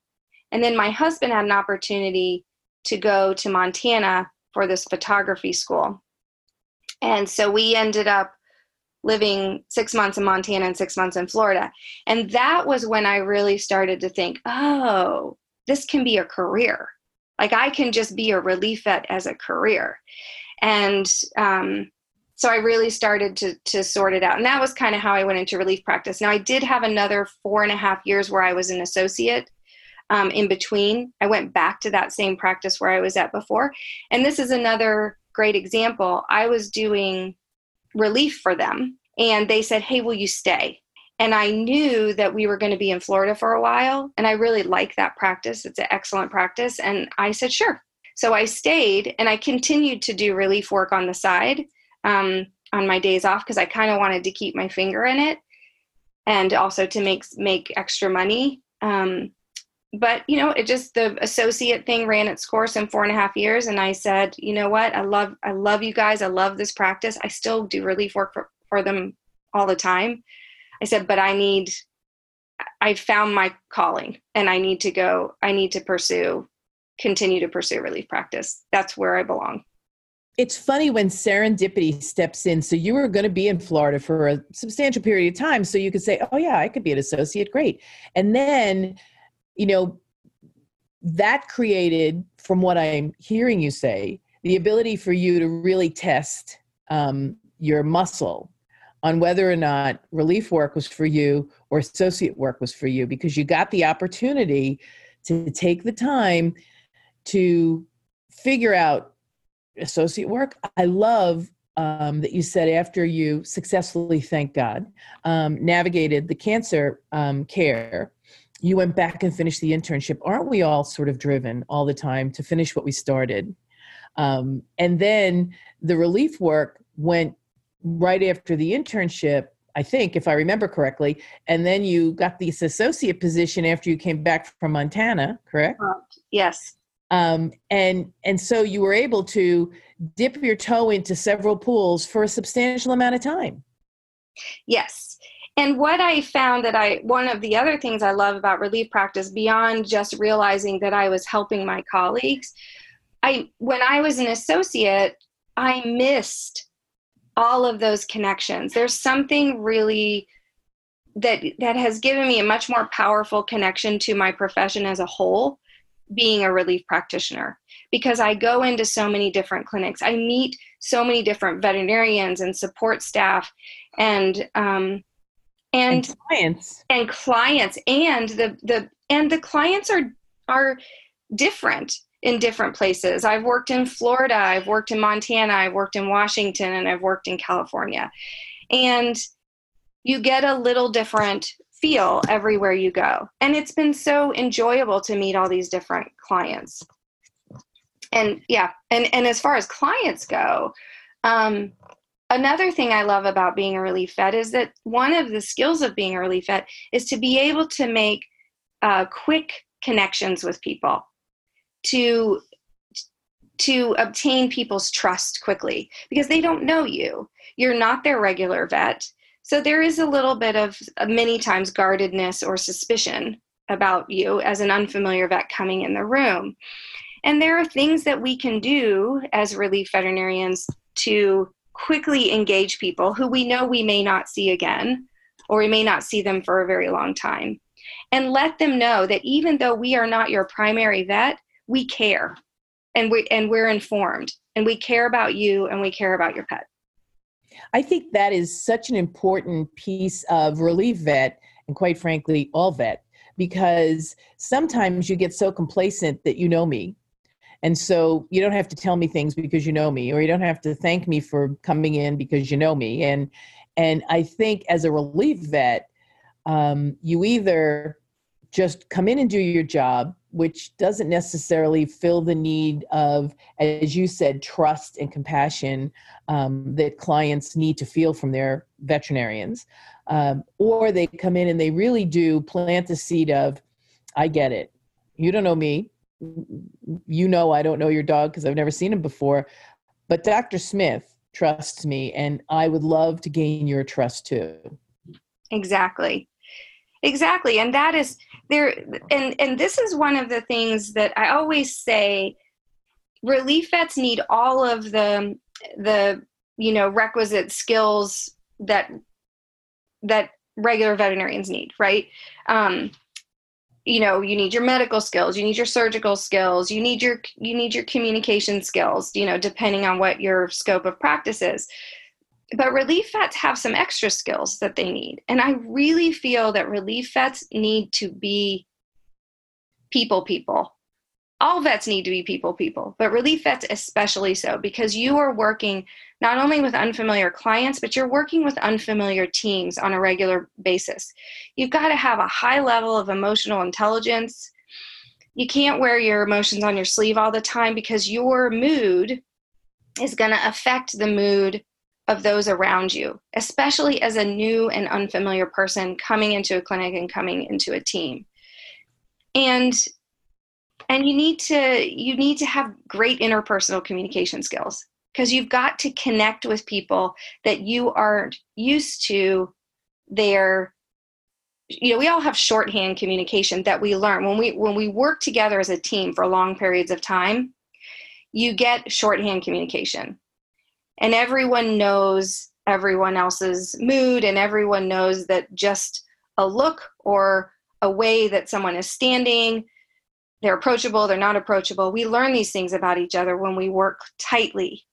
And 0.51 0.63
then 0.63 0.75
my 0.75 0.89
husband 0.89 1.32
had 1.32 1.46
an 1.46 1.51
opportunity 1.51 2.46
to 2.86 2.98
go 2.98 3.34
to 3.36 3.50
Montana 3.50 4.30
for 4.53 4.68
this 4.68 4.86
photography 4.86 5.53
school. 5.53 6.01
And 7.01 7.27
so 7.27 7.50
we 7.50 7.75
ended 7.75 8.08
up 8.08 8.34
living 9.03 9.63
six 9.70 9.94
months 9.94 10.18
in 10.18 10.24
Montana 10.24 10.65
and 10.65 10.75
six 10.75 10.98
months 10.98 11.15
in 11.15 11.27
Florida. 11.27 11.72
And 12.08 12.30
that 12.32 12.65
was 12.65 12.88
when 12.88 13.06
I 13.06 13.18
really 13.18 13.58
started 13.58 14.00
to 14.01 14.10
think, 14.10 14.39
oh, 14.46 15.38
this 15.68 15.86
can 15.86 16.03
be 16.03 16.18
a 16.18 16.25
career. 16.25 16.89
Like 17.39 17.53
I 17.53 17.69
can 17.69 17.91
just 17.91 18.15
be 18.15 18.31
a 18.31 18.39
relief 18.39 18.83
vet 18.83 19.05
as 19.09 19.25
a 19.25 19.35
career. 19.35 19.99
And 20.61 21.11
um, 21.37 21.91
so 22.35 22.49
I 22.49 22.55
really 22.55 22.89
started 22.89 23.37
to, 23.37 23.55
to 23.65 23.83
sort 23.83 24.13
it 24.13 24.23
out. 24.23 24.37
And 24.37 24.45
that 24.45 24.61
was 24.61 24.73
kind 24.73 24.95
of 24.95 25.01
how 25.01 25.13
I 25.13 25.23
went 25.23 25.39
into 25.39 25.57
relief 25.57 25.83
practice. 25.83 26.21
Now, 26.21 26.29
I 26.29 26.37
did 26.37 26.63
have 26.63 26.83
another 26.83 27.27
four 27.41 27.63
and 27.63 27.71
a 27.71 27.77
half 27.77 28.01
years 28.05 28.29
where 28.29 28.41
I 28.41 28.53
was 28.53 28.69
an 28.69 28.81
associate 28.81 29.49
um, 30.09 30.29
in 30.31 30.47
between. 30.47 31.13
I 31.21 31.27
went 31.27 31.53
back 31.53 31.79
to 31.81 31.89
that 31.91 32.13
same 32.13 32.37
practice 32.37 32.79
where 32.79 32.91
I 32.91 33.01
was 33.01 33.17
at 33.17 33.31
before. 33.31 33.73
And 34.11 34.25
this 34.25 34.39
is 34.39 34.51
another 34.51 35.17
great 35.33 35.55
example. 35.55 36.23
I 36.29 36.47
was 36.47 36.69
doing 36.69 37.35
relief 37.95 38.39
for 38.41 38.55
them, 38.55 38.99
and 39.17 39.49
they 39.49 39.61
said, 39.61 39.81
Hey, 39.81 40.01
will 40.01 40.13
you 40.13 40.27
stay? 40.27 40.82
And 41.20 41.34
I 41.34 41.51
knew 41.51 42.13
that 42.13 42.34
we 42.34 42.48
were 42.48 42.58
going 42.58 42.72
to 42.72 42.77
be 42.77 42.91
in 42.91 43.00
Florida 43.00 43.36
for 43.36 43.53
a 43.53 43.62
while. 43.62 44.12
And 44.17 44.25
I 44.25 44.32
really 44.32 44.63
like 44.63 44.96
that 44.96 45.15
practice. 45.15 45.65
It's 45.65 45.79
an 45.79 45.88
excellent 45.91 46.32
practice. 46.32 46.79
And 46.79 47.08
I 47.17 47.32
said, 47.32 47.53
sure. 47.53 47.82
So 48.15 48.34
I 48.34 48.46
stayed 48.46 49.15
and 49.20 49.29
I 49.29 49.38
continued 49.38 50.01
to 50.03 50.13
do 50.13 50.36
relief 50.36 50.72
work 50.72 50.91
on 50.91 51.08
the 51.08 51.13
side 51.13 51.65
um, 52.03 52.48
on 52.72 52.88
my 52.88 53.00
days 53.00 53.25
off 53.25 53.46
because 53.46 53.58
I 53.58 53.65
kind 53.65 53.91
of 53.91 54.00
wanted 54.00 54.24
to 54.24 54.32
keep 54.32 54.55
my 54.55 54.67
finger 54.67 55.05
in 55.05 55.20
it 55.20 55.39
and 56.25 56.53
also 56.53 56.86
to 56.86 57.01
make 57.01 57.25
make 57.38 57.74
extra 57.75 58.10
money. 58.10 58.62
Um, 58.82 59.32
but 60.00 60.24
you 60.27 60.38
know, 60.38 60.50
it 60.51 60.65
just 60.65 60.93
the 60.93 61.22
associate 61.24 61.86
thing 61.86 62.08
ran 62.08 62.27
its 62.27 62.46
course 62.46 62.75
in 62.75 62.88
four 62.88 63.03
and 63.03 63.12
a 63.12 63.15
half 63.15 63.36
years, 63.36 63.67
and 63.67 63.79
I 63.79 63.91
said, 63.91 64.36
you 64.38 64.53
know 64.53 64.70
what, 64.70 64.96
I 64.96 65.01
love 65.01 65.36
I 65.43 65.51
love 65.51 65.84
you 65.84 65.93
guys, 65.93 66.22
I 66.22 66.27
love 66.27 66.58
this 66.58 66.72
practice. 66.72 67.17
I 67.24 67.27
still 67.27 67.65
do 67.65 67.84
relief 67.84 68.15
work 68.15 68.34
for, 68.34 68.50
for 68.70 68.82
them 68.82 69.15
all 69.53 69.67
the 69.67 69.75
time. 69.75 70.24
I 70.83 70.85
said, 70.85 71.07
but 71.07 71.17
I 71.17 71.33
need, 71.33 71.73
I 72.81 72.93
found 72.95 73.33
my 73.33 73.55
calling 73.69 74.19
and 74.35 74.49
I 74.49 74.57
need 74.57 74.81
to 74.81 74.91
go, 74.91 75.33
I 75.41 75.53
need 75.53 75.71
to 75.71 75.79
pursue, 75.79 76.49
continue 76.99 77.39
to 77.39 77.47
pursue 77.47 77.79
relief 77.79 78.09
practice. 78.09 78.65
That's 78.73 78.97
where 78.97 79.15
I 79.15 79.23
belong. 79.23 79.63
It's 80.37 80.57
funny 80.57 80.89
when 80.89 81.07
serendipity 81.07 82.03
steps 82.03 82.45
in. 82.45 82.61
So 82.61 82.75
you 82.75 82.95
were 82.95 83.07
going 83.07 83.23
to 83.23 83.29
be 83.29 83.47
in 83.47 83.59
Florida 83.59 83.97
for 83.97 84.27
a 84.27 84.43
substantial 84.51 85.01
period 85.01 85.33
of 85.33 85.39
time. 85.39 85.63
So 85.63 85.77
you 85.77 85.89
could 85.89 86.01
say, 86.01 86.21
oh, 86.33 86.37
yeah, 86.37 86.57
I 86.57 86.67
could 86.67 86.83
be 86.83 86.91
an 86.91 86.97
associate. 86.97 87.49
Great. 87.51 87.81
And 88.15 88.35
then, 88.35 88.99
you 89.55 89.65
know, 89.65 90.01
that 91.01 91.47
created, 91.47 92.25
from 92.37 92.61
what 92.61 92.77
I'm 92.77 93.13
hearing 93.19 93.61
you 93.61 93.71
say, 93.71 94.19
the 94.43 94.57
ability 94.57 94.97
for 94.97 95.13
you 95.13 95.39
to 95.39 95.47
really 95.47 95.89
test 95.89 96.57
um, 96.89 97.37
your 97.59 97.83
muscle 97.83 98.51
on 99.03 99.19
whether 99.19 99.51
or 99.51 99.55
not 99.55 100.00
relief 100.12 100.51
work 100.51 100.74
was 100.75 100.88
for 100.88 101.05
you 101.05 101.50
or 101.69 101.79
associate 101.79 102.38
work 102.38 102.60
was 102.62 102.74
for 102.74 102.88
you 102.88 103.05
because 103.05 103.36
you 103.36 103.43
got 103.43 103.69
the 103.69 103.83
opportunity 103.83 104.79
to 105.25 105.51
take 105.51 105.83
the 105.83 105.91
time 105.91 106.55
to 107.25 107.86
figure 108.31 108.74
out 108.74 109.13
associate 109.77 110.29
work. 110.29 110.55
I 110.77 110.86
love 110.86 111.50
um, 111.75 112.22
that 112.22 112.31
you 112.31 112.41
said 112.41 112.69
after 112.69 113.03
you 113.03 113.43
successfully, 113.43 114.22
thank 114.22 114.53
God, 114.53 114.86
um, 115.25 115.63
navigated 115.63 116.27
the 116.27 116.36
cancer 116.36 117.01
um, 117.12 117.45
care, 117.45 118.12
you 118.62 118.77
went 118.77 118.95
back 118.95 119.24
and 119.24 119.36
finished 119.36 119.60
the 119.60 119.72
internship. 119.72 120.19
Aren't 120.22 120.48
we 120.48 120.62
all 120.62 120.83
sort 120.83 121.10
of 121.10 121.19
driven 121.19 121.65
all 121.67 121.86
the 121.86 121.93
time 121.93 122.31
to 122.31 122.43
finish 122.43 122.75
what 122.75 122.86
we 122.86 122.91
started? 122.91 123.53
Um, 124.15 124.63
and 124.77 125.00
then 125.00 125.53
the 125.81 125.98
relief 125.98 126.39
work 126.39 126.81
went 126.95 127.36
right 127.83 128.23
after 128.23 128.55
the 128.55 128.71
internship, 128.71 129.47
I 129.75 129.83
think, 129.83 130.15
if 130.15 130.27
I 130.27 130.33
remember 130.33 130.67
correctly. 130.67 131.21
And 131.47 131.65
then 131.65 131.83
you 131.83 132.13
got 132.13 132.39
this 132.39 132.61
associate 132.61 133.19
position 133.19 133.65
after 133.65 133.89
you 133.89 133.97
came 133.97 134.23
back 134.23 134.57
from 134.59 134.73
Montana, 134.73 135.39
correct? 135.49 135.81
Yes. 136.31 136.75
Um, 137.11 137.51
and 137.69 138.11
and 138.23 138.39
so 138.39 138.63
you 138.63 138.81
were 138.81 138.93
able 138.93 139.23
to 139.25 139.71
dip 140.15 140.41
your 140.41 140.55
toe 140.55 140.89
into 140.89 141.15
several 141.15 141.55
pools 141.55 142.05
for 142.05 142.23
a 142.23 142.27
substantial 142.27 142.91
amount 142.91 143.15
of 143.15 143.21
time. 143.21 143.63
Yes. 144.65 145.17
And 145.55 145.77
what 145.77 145.99
I 145.99 146.21
found 146.21 146.65
that 146.65 146.75
I, 146.75 147.01
one 147.03 147.27
of 147.27 147.39
the 147.39 147.55
other 147.55 147.77
things 147.77 148.01
I 148.01 148.11
love 148.11 148.35
about 148.35 148.59
relief 148.59 148.89
practice, 148.89 149.29
beyond 149.29 149.87
just 149.87 150.15
realizing 150.17 150.79
that 150.79 150.93
I 150.93 151.09
was 151.09 151.27
helping 151.27 151.63
my 151.65 151.83
colleagues, 151.91 152.53
I, 153.21 153.49
when 153.59 153.81
I 153.81 154.01
was 154.01 154.17
an 154.17 154.27
associate, 154.27 155.15
I 155.55 155.83
missed 155.85 156.67
all 157.35 157.65
of 157.65 157.79
those 157.79 158.05
connections. 158.05 158.73
There's 158.73 158.93
something 158.93 159.61
really 159.61 160.27
that 161.15 161.43
that 161.59 161.75
has 161.75 161.99
given 161.99 162.27
me 162.27 162.39
a 162.39 162.43
much 162.43 162.69
more 162.69 162.89
powerful 162.91 163.43
connection 163.43 163.99
to 163.99 164.15
my 164.15 164.31
profession 164.31 164.85
as 164.85 164.99
a 164.99 165.05
whole 165.05 165.59
being 166.13 166.43
a 166.43 166.51
relief 166.51 166.85
practitioner 166.87 167.59
because 167.91 168.19
I 168.19 168.33
go 168.33 168.63
into 168.63 168.85
so 168.85 169.09
many 169.09 169.31
different 169.31 169.65
clinics. 169.65 170.01
I 170.01 170.15
meet 170.15 170.57
so 170.79 171.03
many 171.03 171.23
different 171.23 171.61
veterinarians 171.61 172.41
and 172.41 172.55
support 172.55 173.01
staff 173.01 173.51
and 173.97 174.49
um, 174.55 175.03
and, 175.71 176.05
and 176.05 176.17
clients 176.27 176.83
and 176.89 177.09
clients 177.09 177.77
and 177.87 178.29
the 178.29 178.57
the 178.63 178.89
and 179.09 179.31
the 179.31 179.39
clients 179.39 179.89
are 179.89 180.11
are 180.47 180.77
different 181.35 181.95
in 182.24 182.39
different 182.39 182.75
places. 182.75 183.25
I've 183.25 183.44
worked 183.44 183.70
in 183.70 183.86
Florida, 183.86 184.36
I've 184.36 184.65
worked 184.65 184.92
in 184.92 185.00
Montana, 185.00 185.53
I've 185.53 185.74
worked 185.74 185.98
in 185.98 186.10
Washington, 186.10 186.72
and 186.72 186.88
I've 186.88 187.01
worked 187.01 187.27
in 187.27 187.38
California. 187.38 188.10
And 188.72 189.15
you 190.03 190.20
get 190.20 190.46
a 190.46 190.58
little 190.58 190.89
different 190.89 191.53
feel 191.82 192.22
everywhere 192.30 192.72
you 192.72 192.92
go. 192.92 193.27
And 193.42 193.56
it's 193.56 193.74
been 193.74 193.94
so 193.94 194.34
enjoyable 194.36 195.01
to 195.01 195.18
meet 195.18 195.36
all 195.36 195.50
these 195.50 195.68
different 195.68 196.08
clients. 196.18 196.82
And 198.13 198.42
yeah, 198.48 198.72
and, 198.89 199.13
and 199.13 199.27
as 199.27 199.42
far 199.42 199.56
as 199.58 199.65
clients 199.65 200.25
go, 200.25 200.74
um, 201.25 201.74
another 202.30 202.72
thing 202.72 202.94
I 202.94 203.03
love 203.03 203.25
about 203.25 203.56
being 203.56 203.75
a 203.75 203.82
relief 203.82 204.15
vet 204.15 204.34
is 204.34 204.51
that 204.51 204.72
one 204.84 205.13
of 205.13 205.30
the 205.30 205.42
skills 205.42 205.82
of 205.82 205.94
being 205.94 206.15
a 206.15 206.20
relief 206.22 206.46
vet 206.48 206.70
is 206.94 207.03
to 207.06 207.18
be 207.18 207.38
able 207.38 207.68
to 207.70 207.92
make 207.92 208.24
uh, 208.82 209.06
quick 209.06 209.51
connections 209.84 210.42
with 210.42 210.62
people, 210.62 211.06
to 211.83 212.41
to 213.59 213.95
obtain 213.99 214.49
people's 214.49 214.89
trust 214.89 215.41
quickly 215.43 215.89
because 216.09 216.27
they 216.27 216.41
don't 216.41 216.63
know 216.63 216.85
you. 216.85 217.29
You're 217.55 217.77
not 217.77 218.03
their 218.03 218.19
regular 218.19 218.67
vet. 218.67 219.07
So 219.43 219.61
there 219.61 219.81
is 219.81 220.00
a 220.00 220.05
little 220.05 220.35
bit 220.35 220.55
of 220.55 220.77
many 221.07 221.37
times 221.37 221.69
guardedness 221.69 222.41
or 222.41 222.57
suspicion 222.57 223.39
about 223.69 224.09
you 224.09 224.41
as 224.41 224.59
an 224.59 224.72
unfamiliar 224.72 225.27
vet 225.27 225.50
coming 225.50 225.83
in 225.83 225.93
the 225.93 226.05
room. 226.05 226.55
And 227.24 227.41
there 227.41 227.57
are 227.57 227.65
things 227.65 228.03
that 228.03 228.22
we 228.22 228.37
can 228.37 228.59
do 228.59 229.22
as 229.31 229.55
relief 229.55 229.89
veterinarians 229.91 230.67
to 230.96 231.50
quickly 231.74 232.31
engage 232.33 232.79
people 232.79 233.13
who 233.13 233.27
we 233.27 233.48
know 233.48 233.65
we 233.65 233.83
may 233.83 234.03
not 234.03 234.27
see 234.29 234.51
again 234.51 235.07
or 235.50 235.59
we 235.59 235.67
may 235.67 235.83
not 235.83 236.03
see 236.03 236.22
them 236.22 236.41
for 236.41 236.61
a 236.61 236.67
very 236.67 236.89
long 236.89 237.13
time. 237.13 237.59
And 238.11 238.31
let 238.31 238.57
them 238.57 238.79
know 238.79 239.05
that 239.07 239.24
even 239.24 239.57
though 239.57 239.74
we 239.74 239.96
are 239.96 240.07
not 240.07 240.29
your 240.29 240.46
primary 240.46 241.03
vet, 241.03 241.37
we 241.67 241.85
care 241.85 242.35
and 242.95 243.11
we 243.11 243.27
and 243.31 243.49
we're 243.49 243.69
informed 243.69 244.31
and 244.55 244.65
we 244.65 244.77
care 244.77 245.07
about 245.07 245.35
you 245.35 245.67
and 245.67 245.81
we 245.81 245.91
care 245.91 246.13
about 246.13 246.35
your 246.35 246.45
pet. 246.45 246.65
I 247.73 247.81
think 247.81 248.13
that 248.13 248.33
is 248.33 248.63
such 248.63 248.89
an 248.89 248.95
important 248.95 249.73
piece 249.75 250.23
of 250.23 250.59
relief 250.59 250.97
vet, 250.97 251.39
and 251.67 251.75
quite 251.75 251.97
frankly, 251.97 252.49
all 252.53 252.71
vet, 252.71 253.03
because 253.37 254.15
sometimes 254.37 255.09
you 255.09 255.15
get 255.15 255.33
so 255.33 255.51
complacent 255.51 256.23
that 256.23 256.37
you 256.37 256.49
know 256.49 256.65
me. 256.65 256.95
And 257.61 257.77
so 257.77 258.27
you 258.29 258.41
don't 258.41 258.51
have 258.51 258.67
to 258.69 258.75
tell 258.75 258.97
me 258.97 259.07
things 259.07 259.35
because 259.35 259.65
you 259.65 259.71
know 259.71 259.89
me, 259.89 260.11
or 260.11 260.19
you 260.21 260.27
don't 260.27 260.41
have 260.41 260.61
to 260.61 260.75
thank 260.75 261.07
me 261.07 261.19
for 261.19 261.55
coming 261.61 261.95
in 261.95 262.17
because 262.17 262.51
you 262.51 262.57
know 262.57 262.75
me. 262.75 263.03
And 263.03 263.29
and 263.77 264.03
I 264.09 264.21
think 264.21 264.63
as 264.69 264.85
a 264.85 264.91
relief 264.91 265.39
vet, 265.39 265.89
um, 266.45 266.97
you 267.01 267.23
either 267.23 267.97
just 268.51 268.89
come 268.89 269.07
in 269.07 269.17
and 269.17 269.29
do 269.29 269.39
your 269.39 269.63
job 269.63 270.13
which 270.33 270.75
doesn't 270.77 271.09
necessarily 271.09 271.85
fill 271.85 272.19
the 272.19 272.33
need 272.33 272.85
of, 272.91 273.35
as 273.59 273.96
you 273.96 274.07
said, 274.07 274.41
trust 274.41 274.98
and 274.98 275.11
compassion 275.11 275.91
um, 276.27 276.75
that 276.75 276.98
clients 276.98 277.55
need 277.55 277.77
to 277.77 277.85
feel 277.85 278.15
from 278.15 278.31
their 278.31 278.65
veterinarians. 278.79 279.67
Um, 280.07 280.43
or 280.57 280.91
they 280.91 281.05
come 281.05 281.37
in 281.37 281.50
and 281.50 281.59
they 281.59 281.69
really 281.69 282.03
do 282.03 282.41
plant 282.41 282.87
the 282.87 282.96
seed 282.96 283.29
of, 283.29 283.61
I 284.15 284.27
get 284.27 284.51
it. 284.51 284.72
You 285.17 285.31
don't 285.31 285.43
know 285.43 285.55
me. 285.55 285.91
You 287.05 287.27
know 287.27 287.51
I 287.51 287.61
don't 287.61 287.77
know 287.77 287.89
your 287.89 288.03
dog 288.03 288.31
because 288.31 288.46
I've 288.46 288.55
never 288.55 288.72
seen 288.72 288.91
him 288.91 289.03
before. 289.03 289.48
But 290.07 290.24
Dr. 290.24 290.57
Smith 290.57 291.15
trusts 291.31 291.85
me, 291.85 292.11
and 292.13 292.41
I 292.50 292.67
would 292.67 292.83
love 292.83 293.22
to 293.22 293.29
gain 293.29 293.67
your 293.67 293.83
trust 293.83 294.25
too. 294.25 294.57
Exactly. 295.51 296.27
Exactly. 297.03 297.59
And 297.59 297.74
that 297.74 297.93
is 297.93 298.17
there 298.53 298.74
and 299.11 299.35
and 299.39 299.59
this 299.59 299.77
is 299.77 299.96
one 299.96 300.16
of 300.16 300.29
the 300.29 300.42
things 300.42 300.94
that 300.94 301.11
I 301.18 301.29
always 301.29 301.75
say 301.75 302.35
relief 303.24 303.72
vets 303.72 303.98
need 303.98 304.22
all 304.29 304.63
of 304.63 304.92
the 304.92 305.37
the 305.77 306.22
you 306.57 306.72
know 306.72 306.89
requisite 306.89 307.51
skills 307.51 308.29
that 308.59 308.92
that 310.03 310.29
regular 310.55 310.96
veterinarians 310.96 311.50
need 311.50 311.72
right? 311.79 312.07
Um 312.48 312.92
you 313.85 314.00
know 314.00 314.22
you 314.22 314.35
need 314.35 314.53
your 314.53 314.63
medical 314.63 315.01
skills 315.01 315.35
you 315.35 315.44
need 315.44 315.57
your 315.57 315.66
surgical 315.66 316.16
skills 316.16 316.72
you 316.72 316.81
need 316.81 317.01
your 317.01 317.22
you 317.35 317.53
need 317.53 317.75
your 317.75 317.83
communication 317.83 318.61
skills 318.61 319.11
you 319.13 319.25
know 319.25 319.37
depending 319.37 319.85
on 319.85 320.00
what 320.00 320.22
your 320.22 320.50
scope 320.50 320.85
of 320.85 320.98
practice 321.00 321.42
is 321.42 321.68
but 322.55 322.74
relief 322.74 323.11
vets 323.11 323.35
have 323.37 323.57
some 323.57 323.75
extra 323.75 324.09
skills 324.09 324.59
that 324.59 324.75
they 324.75 324.92
need. 324.92 325.22
And 325.27 325.42
I 325.42 325.51
really 325.66 326.11
feel 326.11 326.51
that 326.53 326.70
relief 326.70 327.11
vets 327.13 327.44
need 327.51 327.92
to 327.94 328.11
be 328.11 328.68
people 329.92 330.24
people. 330.24 330.75
All 331.42 331.61
vets 331.61 331.87
need 331.87 332.03
to 332.05 332.11
be 332.11 332.24
people 332.24 332.53
people, 332.53 332.96
but 333.00 333.11
relief 333.11 333.44
vets 333.44 333.66
especially 333.70 334.33
so 334.33 334.57
because 334.57 334.96
you 334.96 335.18
are 335.18 335.33
working 335.33 335.85
not 336.22 336.37
only 336.37 336.61
with 336.61 336.74
unfamiliar 336.74 337.29
clients, 337.29 337.79
but 337.81 337.96
you're 337.96 338.07
working 338.07 338.46
with 338.46 338.57
unfamiliar 338.59 339.25
teams 339.25 339.77
on 339.77 339.92
a 339.92 340.00
regular 340.00 340.50
basis. 340.61 341.13
You've 341.57 341.70
got 341.70 341.89
to 341.89 341.96
have 341.96 342.20
a 342.20 342.27
high 342.27 342.61
level 342.61 342.98
of 342.98 343.09
emotional 343.09 343.61
intelligence. 343.61 344.51
You 345.35 345.48
can't 345.48 345.81
wear 345.81 346.00
your 346.00 346.24
emotions 346.24 346.63
on 346.63 346.77
your 346.77 346.85
sleeve 346.85 347.18
all 347.18 347.31
the 347.31 347.42
time 347.42 347.75
because 347.75 348.09
your 348.09 348.50
mood 348.50 349.22
is 350.01 350.16
going 350.16 350.31
to 350.31 350.48
affect 350.48 350.98
the 350.98 351.07
mood 351.07 351.63
of 352.07 352.24
those 352.24 352.48
around 352.48 352.94
you, 352.94 353.20
especially 353.35 354.01
as 354.01 354.18
a 354.18 354.25
new 354.25 354.70
and 354.70 354.87
unfamiliar 354.89 355.46
person 355.46 355.96
coming 355.96 356.33
into 356.33 356.57
a 356.57 356.61
clinic 356.61 356.94
and 356.96 357.11
coming 357.11 357.46
into 357.46 357.74
a 357.74 357.79
team. 357.79 358.25
And 359.35 359.74
and 360.89 361.07
you 361.07 361.16
need 361.16 361.39
to 361.39 361.89
you 361.89 362.16
need 362.16 362.37
to 362.37 362.46
have 362.46 362.74
great 362.87 363.20
interpersonal 363.20 363.83
communication 363.83 364.44
skills 364.44 364.85
because 365.13 365.31
you've 365.31 365.50
got 365.50 365.79
to 365.79 365.92
connect 365.92 366.46
with 366.46 366.66
people 366.66 367.16
that 367.46 367.61
you 367.61 367.92
aren't 367.94 368.37
used 368.55 369.07
to 369.07 369.53
their 370.09 370.74
you 371.70 371.94
know 371.94 372.00
we 372.00 372.07
all 372.07 372.20
have 372.20 372.37
shorthand 372.37 372.98
communication 372.98 373.63
that 373.63 373.79
we 373.79 373.96
learn 373.96 374.25
when 374.25 374.37
we 374.37 374.51
when 374.51 374.75
we 374.75 374.87
work 374.87 375.20
together 375.22 375.59
as 375.59 375.70
a 375.70 375.79
team 375.79 376.13
for 376.13 376.27
long 376.27 376.55
periods 376.55 376.92
of 376.92 377.01
time 377.01 377.53
you 378.33 378.53
get 378.53 378.92
shorthand 378.92 379.44
communication 379.44 380.20
and 381.03 381.13
everyone 381.13 381.77
knows 381.77 382.50
everyone 382.66 383.16
else's 383.16 383.75
mood 383.79 384.24
and 384.24 384.37
everyone 384.37 384.87
knows 384.87 385.27
that 385.27 385.53
just 385.53 386.03
a 386.39 386.48
look 386.48 386.89
or 387.00 387.51
a 387.83 387.92
way 387.92 388.27
that 388.27 388.50
someone 388.50 388.75
is 388.75 388.89
standing 388.89 389.66
they're 390.44 390.55
approachable, 390.55 391.07
they're 391.07 391.18
not 391.18 391.37
approachable. 391.37 391.94
We 391.94 392.05
learn 392.05 392.33
these 392.33 392.51
things 392.51 392.74
about 392.74 392.98
each 392.98 393.16
other 393.16 393.37
when 393.37 393.55
we 393.55 393.70
work 393.70 394.01
tightly. 394.20 394.83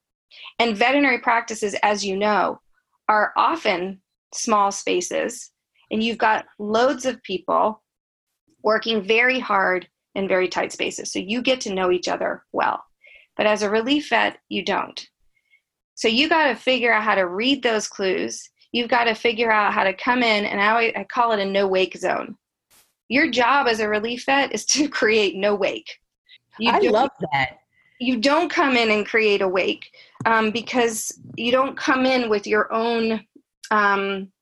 And 0.61 0.77
veterinary 0.77 1.19
practices, 1.19 1.75
as 1.83 2.05
you 2.05 2.17
know, 2.17 2.61
are 3.09 3.33
often 3.37 4.01
small 4.33 4.71
spaces, 4.71 5.51
and 5.91 6.05
you've 6.05 6.19
got 6.19 6.47
loads 6.61 7.05
of 7.05 7.21
people 7.25 7.83
working 8.63 9.03
very 9.03 9.41
hard 9.41 9.89
in 10.15 10.29
very 10.29 10.47
tight 10.47 10.71
spaces. 10.71 11.13
So 11.13 11.19
you 11.19 11.43
get 11.43 11.61
to 11.63 11.75
know 11.75 11.91
each 11.91 12.07
other 12.07 12.45
well. 12.53 12.85
But 13.37 13.47
as 13.47 13.63
a 13.63 13.71
relief 13.71 14.11
vet, 14.11 14.39
you 14.49 14.65
don't. 14.65 15.05
So 16.01 16.09
you 16.09 16.29
got 16.29 16.49
to 16.49 16.55
figure 16.55 16.93
out 16.93 17.03
how 17.03 17.15
to 17.15 17.27
read 17.27 17.63
those 17.63 17.87
clues. 17.87 18.49
You've 18.73 18.89
got 18.89 19.05
to 19.05 19.15
figure 19.15 19.53
out 19.53 19.75
how 19.75 19.85
to 19.85 19.93
come 19.93 20.23
in, 20.23 20.45
and 20.47 20.61
I, 20.61 20.93
I 20.97 21.05
call 21.05 21.33
it 21.33 21.41
a 21.41 21.45
no 21.45 21.67
wake 21.69 21.97
zone 21.97 22.37
your 23.11 23.29
job 23.29 23.67
as 23.67 23.81
a 23.81 23.89
relief 23.89 24.25
vet 24.25 24.55
is 24.55 24.65
to 24.65 24.89
create 25.01 25.37
no 25.37 25.55
wake. 25.55 25.99
You 26.59 26.73
I 26.73 26.79
love 26.79 27.11
that. 27.33 27.59
You 27.99 28.17
don't 28.17 28.49
come 28.49 28.77
in 28.77 28.91
and 28.91 29.05
create 29.05 29.43
a 29.43 29.49
wake 29.49 29.91
um, 30.25 30.51
because 30.53 31.13
you 31.37 31.53
don't 31.53 31.77
come 31.77 32.07
in 32.07 32.31
with 32.31 32.47
your 32.47 32.73
own. 32.73 33.27
Um, 33.71 34.33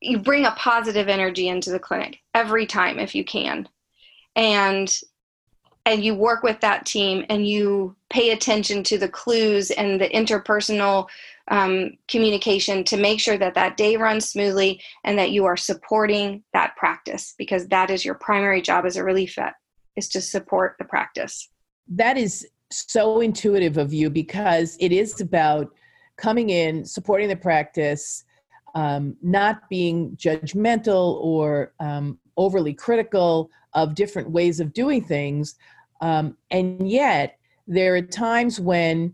you 0.00 0.18
bring 0.18 0.44
a 0.44 0.50
positive 0.52 1.08
energy 1.08 1.48
into 1.48 1.70
the 1.70 1.78
clinic 1.78 2.18
every 2.34 2.66
time 2.66 2.98
if 2.98 3.14
you 3.14 3.24
can, 3.24 3.66
and 4.34 5.00
and 5.86 6.04
you 6.04 6.14
work 6.14 6.42
with 6.42 6.60
that 6.60 6.84
team 6.84 7.24
and 7.30 7.46
you 7.46 7.94
pay 8.10 8.30
attention 8.30 8.82
to 8.82 8.98
the 8.98 9.08
clues 9.08 9.70
and 9.70 10.00
the 10.00 10.08
interpersonal 10.08 11.06
um, 11.48 11.92
communication 12.08 12.82
to 12.82 12.96
make 12.96 13.20
sure 13.20 13.38
that 13.38 13.54
that 13.54 13.76
day 13.76 13.96
runs 13.96 14.28
smoothly 14.28 14.82
and 15.04 15.16
that 15.16 15.30
you 15.30 15.44
are 15.44 15.56
supporting 15.56 16.42
that 16.52 16.74
practice 16.76 17.34
because 17.38 17.68
that 17.68 17.88
is 17.88 18.04
your 18.04 18.16
primary 18.16 18.60
job 18.60 18.84
as 18.84 18.96
a 18.96 19.04
relief 19.04 19.36
vet 19.36 19.54
is 19.94 20.08
to 20.08 20.20
support 20.20 20.74
the 20.78 20.84
practice. 20.84 21.48
That 21.88 22.18
is 22.18 22.46
so 22.72 23.20
intuitive 23.20 23.78
of 23.78 23.94
you 23.94 24.10
because 24.10 24.76
it 24.80 24.90
is 24.90 25.20
about 25.20 25.72
coming 26.16 26.50
in 26.50 26.84
supporting 26.84 27.28
the 27.28 27.36
practice 27.36 28.24
um, 28.74 29.16
not 29.22 29.68
being 29.70 30.16
judgmental 30.16 31.14
or 31.22 31.72
um, 31.78 32.18
overly 32.36 32.74
critical 32.74 33.50
of 33.72 33.94
different 33.94 34.30
ways 34.30 34.58
of 34.58 34.72
doing 34.72 35.04
things 35.04 35.54
um, 36.00 36.36
and 36.50 36.88
yet 36.88 37.38
there 37.66 37.94
are 37.94 38.02
times 38.02 38.60
when 38.60 39.12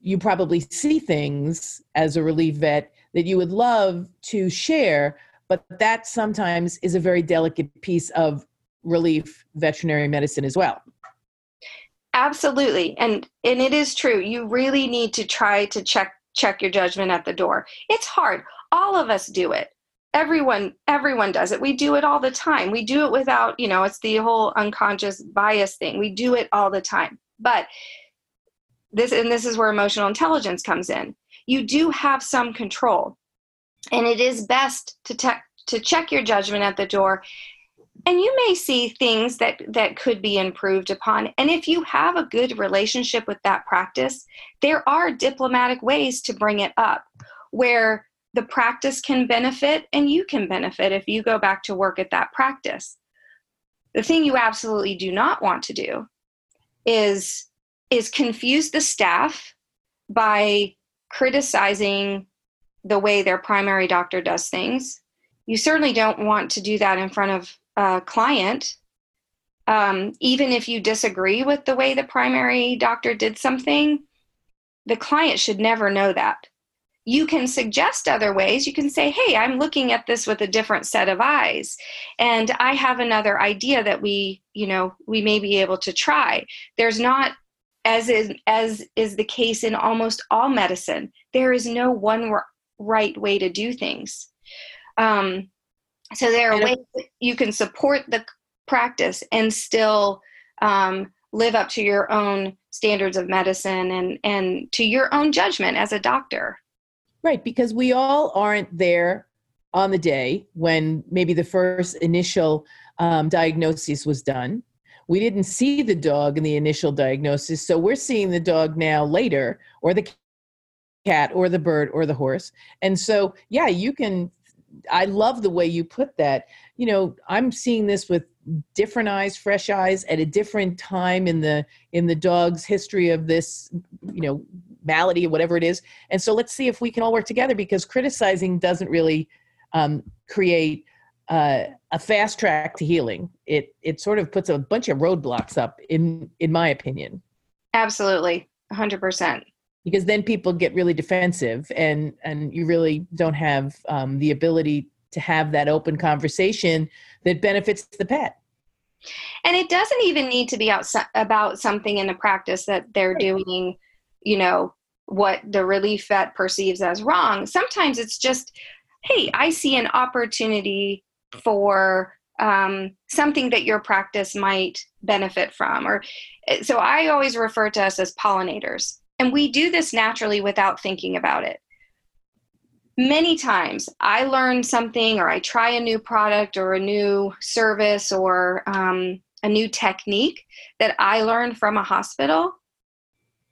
you 0.00 0.18
probably 0.18 0.60
see 0.60 0.98
things 0.98 1.82
as 1.94 2.16
a 2.16 2.22
relief 2.22 2.56
vet 2.56 2.92
that 3.12 3.26
you 3.26 3.36
would 3.36 3.52
love 3.52 4.08
to 4.22 4.48
share, 4.48 5.18
but 5.48 5.64
that 5.78 6.06
sometimes 6.06 6.78
is 6.78 6.94
a 6.94 7.00
very 7.00 7.22
delicate 7.22 7.68
piece 7.82 8.10
of 8.10 8.46
relief 8.82 9.44
veterinary 9.56 10.08
medicine 10.08 10.44
as 10.44 10.56
well. 10.56 10.82
Absolutely. 12.14 12.96
And 12.98 13.28
and 13.44 13.60
it 13.60 13.72
is 13.72 13.94
true. 13.94 14.20
You 14.20 14.46
really 14.46 14.86
need 14.86 15.12
to 15.14 15.26
try 15.26 15.66
to 15.66 15.82
check 15.82 16.14
check 16.34 16.62
your 16.62 16.70
judgment 16.70 17.10
at 17.10 17.24
the 17.24 17.32
door. 17.32 17.66
It's 17.88 18.06
hard. 18.06 18.42
All 18.72 18.96
of 18.96 19.10
us 19.10 19.26
do 19.26 19.52
it. 19.52 19.70
Everyone 20.12 20.74
everyone 20.88 21.32
does 21.32 21.52
it. 21.52 21.60
We 21.60 21.74
do 21.74 21.94
it 21.94 22.04
all 22.04 22.20
the 22.20 22.30
time. 22.30 22.70
We 22.70 22.84
do 22.84 23.04
it 23.04 23.12
without, 23.12 23.58
you 23.60 23.68
know, 23.68 23.84
it's 23.84 24.00
the 24.00 24.16
whole 24.16 24.52
unconscious 24.56 25.22
bias 25.22 25.76
thing. 25.76 25.98
We 25.98 26.10
do 26.10 26.34
it 26.34 26.48
all 26.52 26.70
the 26.70 26.80
time. 26.80 27.18
But 27.38 27.66
this 28.92 29.12
and 29.12 29.30
this 29.30 29.44
is 29.44 29.56
where 29.56 29.70
emotional 29.70 30.08
intelligence 30.08 30.62
comes 30.62 30.90
in 30.90 31.14
you 31.46 31.64
do 31.64 31.90
have 31.90 32.22
some 32.22 32.52
control 32.52 33.16
and 33.92 34.06
it 34.06 34.20
is 34.20 34.46
best 34.46 34.96
to 35.04 35.14
te- 35.16 35.30
to 35.66 35.80
check 35.80 36.12
your 36.12 36.22
judgment 36.22 36.62
at 36.62 36.76
the 36.76 36.86
door 36.86 37.22
and 38.06 38.20
you 38.20 38.34
may 38.46 38.54
see 38.54 38.88
things 38.88 39.36
that 39.38 39.60
that 39.68 39.96
could 39.96 40.22
be 40.22 40.38
improved 40.38 40.90
upon 40.90 41.28
and 41.38 41.50
if 41.50 41.66
you 41.66 41.82
have 41.82 42.16
a 42.16 42.24
good 42.26 42.58
relationship 42.58 43.26
with 43.26 43.38
that 43.44 43.66
practice 43.66 44.24
there 44.62 44.88
are 44.88 45.10
diplomatic 45.10 45.82
ways 45.82 46.22
to 46.22 46.32
bring 46.32 46.60
it 46.60 46.72
up 46.76 47.04
where 47.50 48.06
the 48.34 48.42
practice 48.42 49.00
can 49.00 49.26
benefit 49.26 49.86
and 49.92 50.10
you 50.10 50.24
can 50.24 50.48
benefit 50.48 50.92
if 50.92 51.08
you 51.08 51.22
go 51.22 51.38
back 51.38 51.62
to 51.62 51.74
work 51.74 51.98
at 51.98 52.10
that 52.10 52.32
practice 52.32 52.96
the 53.94 54.02
thing 54.02 54.24
you 54.24 54.36
absolutely 54.36 54.94
do 54.94 55.10
not 55.12 55.42
want 55.42 55.62
to 55.64 55.72
do 55.72 56.06
is 56.86 57.46
is 57.90 58.08
confuse 58.08 58.70
the 58.70 58.80
staff 58.80 59.54
by 60.08 60.74
criticizing 61.08 62.26
the 62.84 62.98
way 62.98 63.22
their 63.22 63.38
primary 63.38 63.86
doctor 63.88 64.22
does 64.22 64.48
things. 64.48 65.00
You 65.46 65.56
certainly 65.56 65.92
don't 65.92 66.24
want 66.24 66.52
to 66.52 66.60
do 66.60 66.78
that 66.78 66.98
in 66.98 67.10
front 67.10 67.32
of 67.32 67.58
a 67.76 68.00
client. 68.00 68.76
Um, 69.66 70.12
even 70.20 70.52
if 70.52 70.68
you 70.68 70.80
disagree 70.80 71.42
with 71.42 71.64
the 71.64 71.76
way 71.76 71.94
the 71.94 72.04
primary 72.04 72.76
doctor 72.76 73.14
did 73.14 73.38
something, 73.38 74.04
the 74.86 74.96
client 74.96 75.38
should 75.38 75.58
never 75.58 75.90
know 75.90 76.12
that. 76.12 76.46
You 77.10 77.26
can 77.26 77.48
suggest 77.48 78.06
other 78.06 78.32
ways. 78.32 78.68
You 78.68 78.72
can 78.72 78.88
say, 78.88 79.10
hey, 79.10 79.34
I'm 79.34 79.58
looking 79.58 79.90
at 79.90 80.06
this 80.06 80.28
with 80.28 80.42
a 80.42 80.46
different 80.46 80.86
set 80.86 81.08
of 81.08 81.20
eyes. 81.20 81.76
And 82.20 82.52
I 82.60 82.74
have 82.74 83.00
another 83.00 83.40
idea 83.40 83.82
that 83.82 84.00
we, 84.00 84.42
you 84.54 84.68
know, 84.68 84.94
we 85.08 85.20
may 85.20 85.40
be 85.40 85.56
able 85.56 85.78
to 85.78 85.92
try. 85.92 86.46
There's 86.76 87.00
not 87.00 87.32
as 87.84 88.08
is 88.08 88.32
as 88.46 88.86
is 88.94 89.16
the 89.16 89.24
case 89.24 89.64
in 89.64 89.74
almost 89.74 90.22
all 90.30 90.48
medicine 90.48 91.10
there 91.32 91.52
is 91.52 91.66
no 91.66 91.90
one 91.90 92.30
right 92.78 93.16
way 93.18 93.38
to 93.38 93.48
do 93.48 93.72
things 93.72 94.28
um, 94.98 95.48
so 96.14 96.30
there 96.30 96.52
are 96.52 96.62
ways 96.62 96.76
you 97.20 97.34
can 97.34 97.52
support 97.52 98.02
the 98.08 98.24
practice 98.66 99.22
and 99.32 99.52
still 99.52 100.20
um, 100.60 101.10
live 101.32 101.54
up 101.54 101.68
to 101.70 101.82
your 101.82 102.10
own 102.12 102.56
standards 102.70 103.16
of 103.16 103.28
medicine 103.28 103.90
and 103.92 104.18
and 104.24 104.70
to 104.72 104.84
your 104.84 105.12
own 105.14 105.32
judgment 105.32 105.76
as 105.76 105.92
a 105.92 105.98
doctor 105.98 106.58
right 107.22 107.42
because 107.44 107.74
we 107.74 107.92
all 107.92 108.32
aren't 108.34 108.76
there 108.76 109.26
on 109.72 109.90
the 109.90 109.98
day 109.98 110.46
when 110.54 111.04
maybe 111.10 111.32
the 111.32 111.44
first 111.44 111.96
initial 111.96 112.66
um, 112.98 113.28
diagnosis 113.28 114.04
was 114.04 114.22
done. 114.22 114.62
We 115.08 115.20
didn't 115.20 115.44
see 115.44 115.82
the 115.82 115.94
dog 115.94 116.38
in 116.38 116.44
the 116.44 116.56
initial 116.56 116.92
diagnosis 116.92 117.66
so 117.66 117.78
we're 117.78 117.96
seeing 117.96 118.30
the 118.30 118.40
dog 118.40 118.76
now 118.76 119.04
later 119.04 119.60
or 119.82 119.94
the 119.94 120.08
cat 121.04 121.30
or 121.34 121.48
the 121.48 121.58
bird 121.58 121.90
or 121.92 122.06
the 122.06 122.14
horse. 122.14 122.52
And 122.82 122.98
so 122.98 123.34
yeah 123.48 123.68
you 123.68 123.92
can 123.92 124.30
i 124.88 125.04
love 125.04 125.42
the 125.42 125.50
way 125.50 125.66
you 125.66 125.84
put 125.84 126.16
that. 126.16 126.46
You 126.76 126.86
know 126.86 127.16
i'm 127.28 127.52
seeing 127.52 127.86
this 127.86 128.08
with 128.08 128.24
different 128.74 129.08
eyes 129.08 129.36
fresh 129.36 129.70
eyes 129.70 130.04
at 130.04 130.18
a 130.18 130.26
different 130.26 130.78
time 130.78 131.26
in 131.26 131.40
the 131.40 131.64
in 131.92 132.06
the 132.06 132.14
dog's 132.14 132.64
history 132.64 133.10
of 133.10 133.26
this 133.26 133.70
you 134.12 134.22
know 134.22 134.42
malady 134.84 135.26
or 135.26 135.30
whatever 135.30 135.56
it 135.56 135.64
is 135.64 135.82
and 136.10 136.20
so 136.20 136.32
let's 136.34 136.52
see 136.52 136.68
if 136.68 136.80
we 136.80 136.90
can 136.90 137.02
all 137.02 137.12
work 137.12 137.24
together 137.24 137.54
because 137.54 137.84
criticizing 137.84 138.58
doesn't 138.58 138.88
really 138.88 139.28
um, 139.72 140.02
create 140.28 140.84
uh, 141.30 141.66
a 141.92 141.98
fast 141.98 142.38
track 142.38 142.76
to 142.76 142.84
healing. 142.84 143.30
It 143.46 143.74
it 143.82 144.00
sort 144.00 144.18
of 144.18 144.30
puts 144.30 144.48
a 144.48 144.58
bunch 144.58 144.88
of 144.88 144.98
roadblocks 144.98 145.56
up 145.56 145.78
in 145.88 146.28
in 146.40 146.52
my 146.52 146.68
opinion. 146.68 147.22
Absolutely, 147.72 148.48
hundred 148.72 149.00
percent. 149.00 149.44
Because 149.84 150.04
then 150.04 150.22
people 150.22 150.52
get 150.52 150.74
really 150.74 150.92
defensive, 150.92 151.70
and 151.74 152.12
and 152.24 152.52
you 152.52 152.66
really 152.66 153.06
don't 153.14 153.34
have 153.34 153.76
um, 153.88 154.18
the 154.18 154.32
ability 154.32 154.88
to 155.12 155.20
have 155.20 155.52
that 155.52 155.68
open 155.68 155.96
conversation 155.96 156.88
that 157.24 157.40
benefits 157.40 157.86
the 157.98 158.04
pet. 158.04 158.36
And 159.44 159.56
it 159.56 159.70
doesn't 159.70 160.02
even 160.02 160.28
need 160.28 160.48
to 160.50 160.58
be 160.58 160.70
out 160.70 160.86
about 161.14 161.58
something 161.58 161.98
in 161.98 162.06
the 162.06 162.14
practice 162.14 162.66
that 162.66 162.92
they're 162.92 163.14
doing, 163.14 163.76
you 164.22 164.38
know, 164.38 164.74
what 165.06 165.40
the 165.48 165.64
relief 165.64 166.06
vet 166.08 166.34
perceives 166.34 166.82
as 166.82 167.02
wrong. 167.02 167.46
Sometimes 167.46 167.98
it's 167.98 168.18
just, 168.18 168.56
hey, 169.04 169.30
I 169.34 169.50
see 169.50 169.76
an 169.76 169.88
opportunity 169.88 171.04
for 171.42 172.14
um, 172.40 172.92
something 173.08 173.50
that 173.50 173.64
your 173.64 173.80
practice 173.80 174.34
might 174.34 174.78
benefit 175.02 175.52
from 175.52 175.86
or 175.86 176.02
so 176.62 176.76
i 176.76 177.08
always 177.08 177.36
refer 177.36 177.70
to 177.70 177.82
us 177.82 177.98
as 177.98 178.14
pollinators 178.14 178.98
and 179.18 179.32
we 179.32 179.50
do 179.50 179.70
this 179.70 179.92
naturally 179.92 180.40
without 180.40 180.80
thinking 180.80 181.16
about 181.16 181.44
it 181.44 181.58
many 182.98 183.36
times 183.36 183.88
i 184.00 184.24
learn 184.24 184.62
something 184.62 185.18
or 185.18 185.28
i 185.28 185.38
try 185.40 185.70
a 185.70 185.80
new 185.80 185.98
product 185.98 186.56
or 186.56 186.74
a 186.74 186.80
new 186.80 187.32
service 187.40 188.10
or 188.10 188.62
um, 188.66 189.20
a 189.42 189.48
new 189.48 189.68
technique 189.68 190.42
that 190.78 190.94
i 190.98 191.22
learned 191.22 191.56
from 191.56 191.76
a 191.76 191.82
hospital 191.82 192.52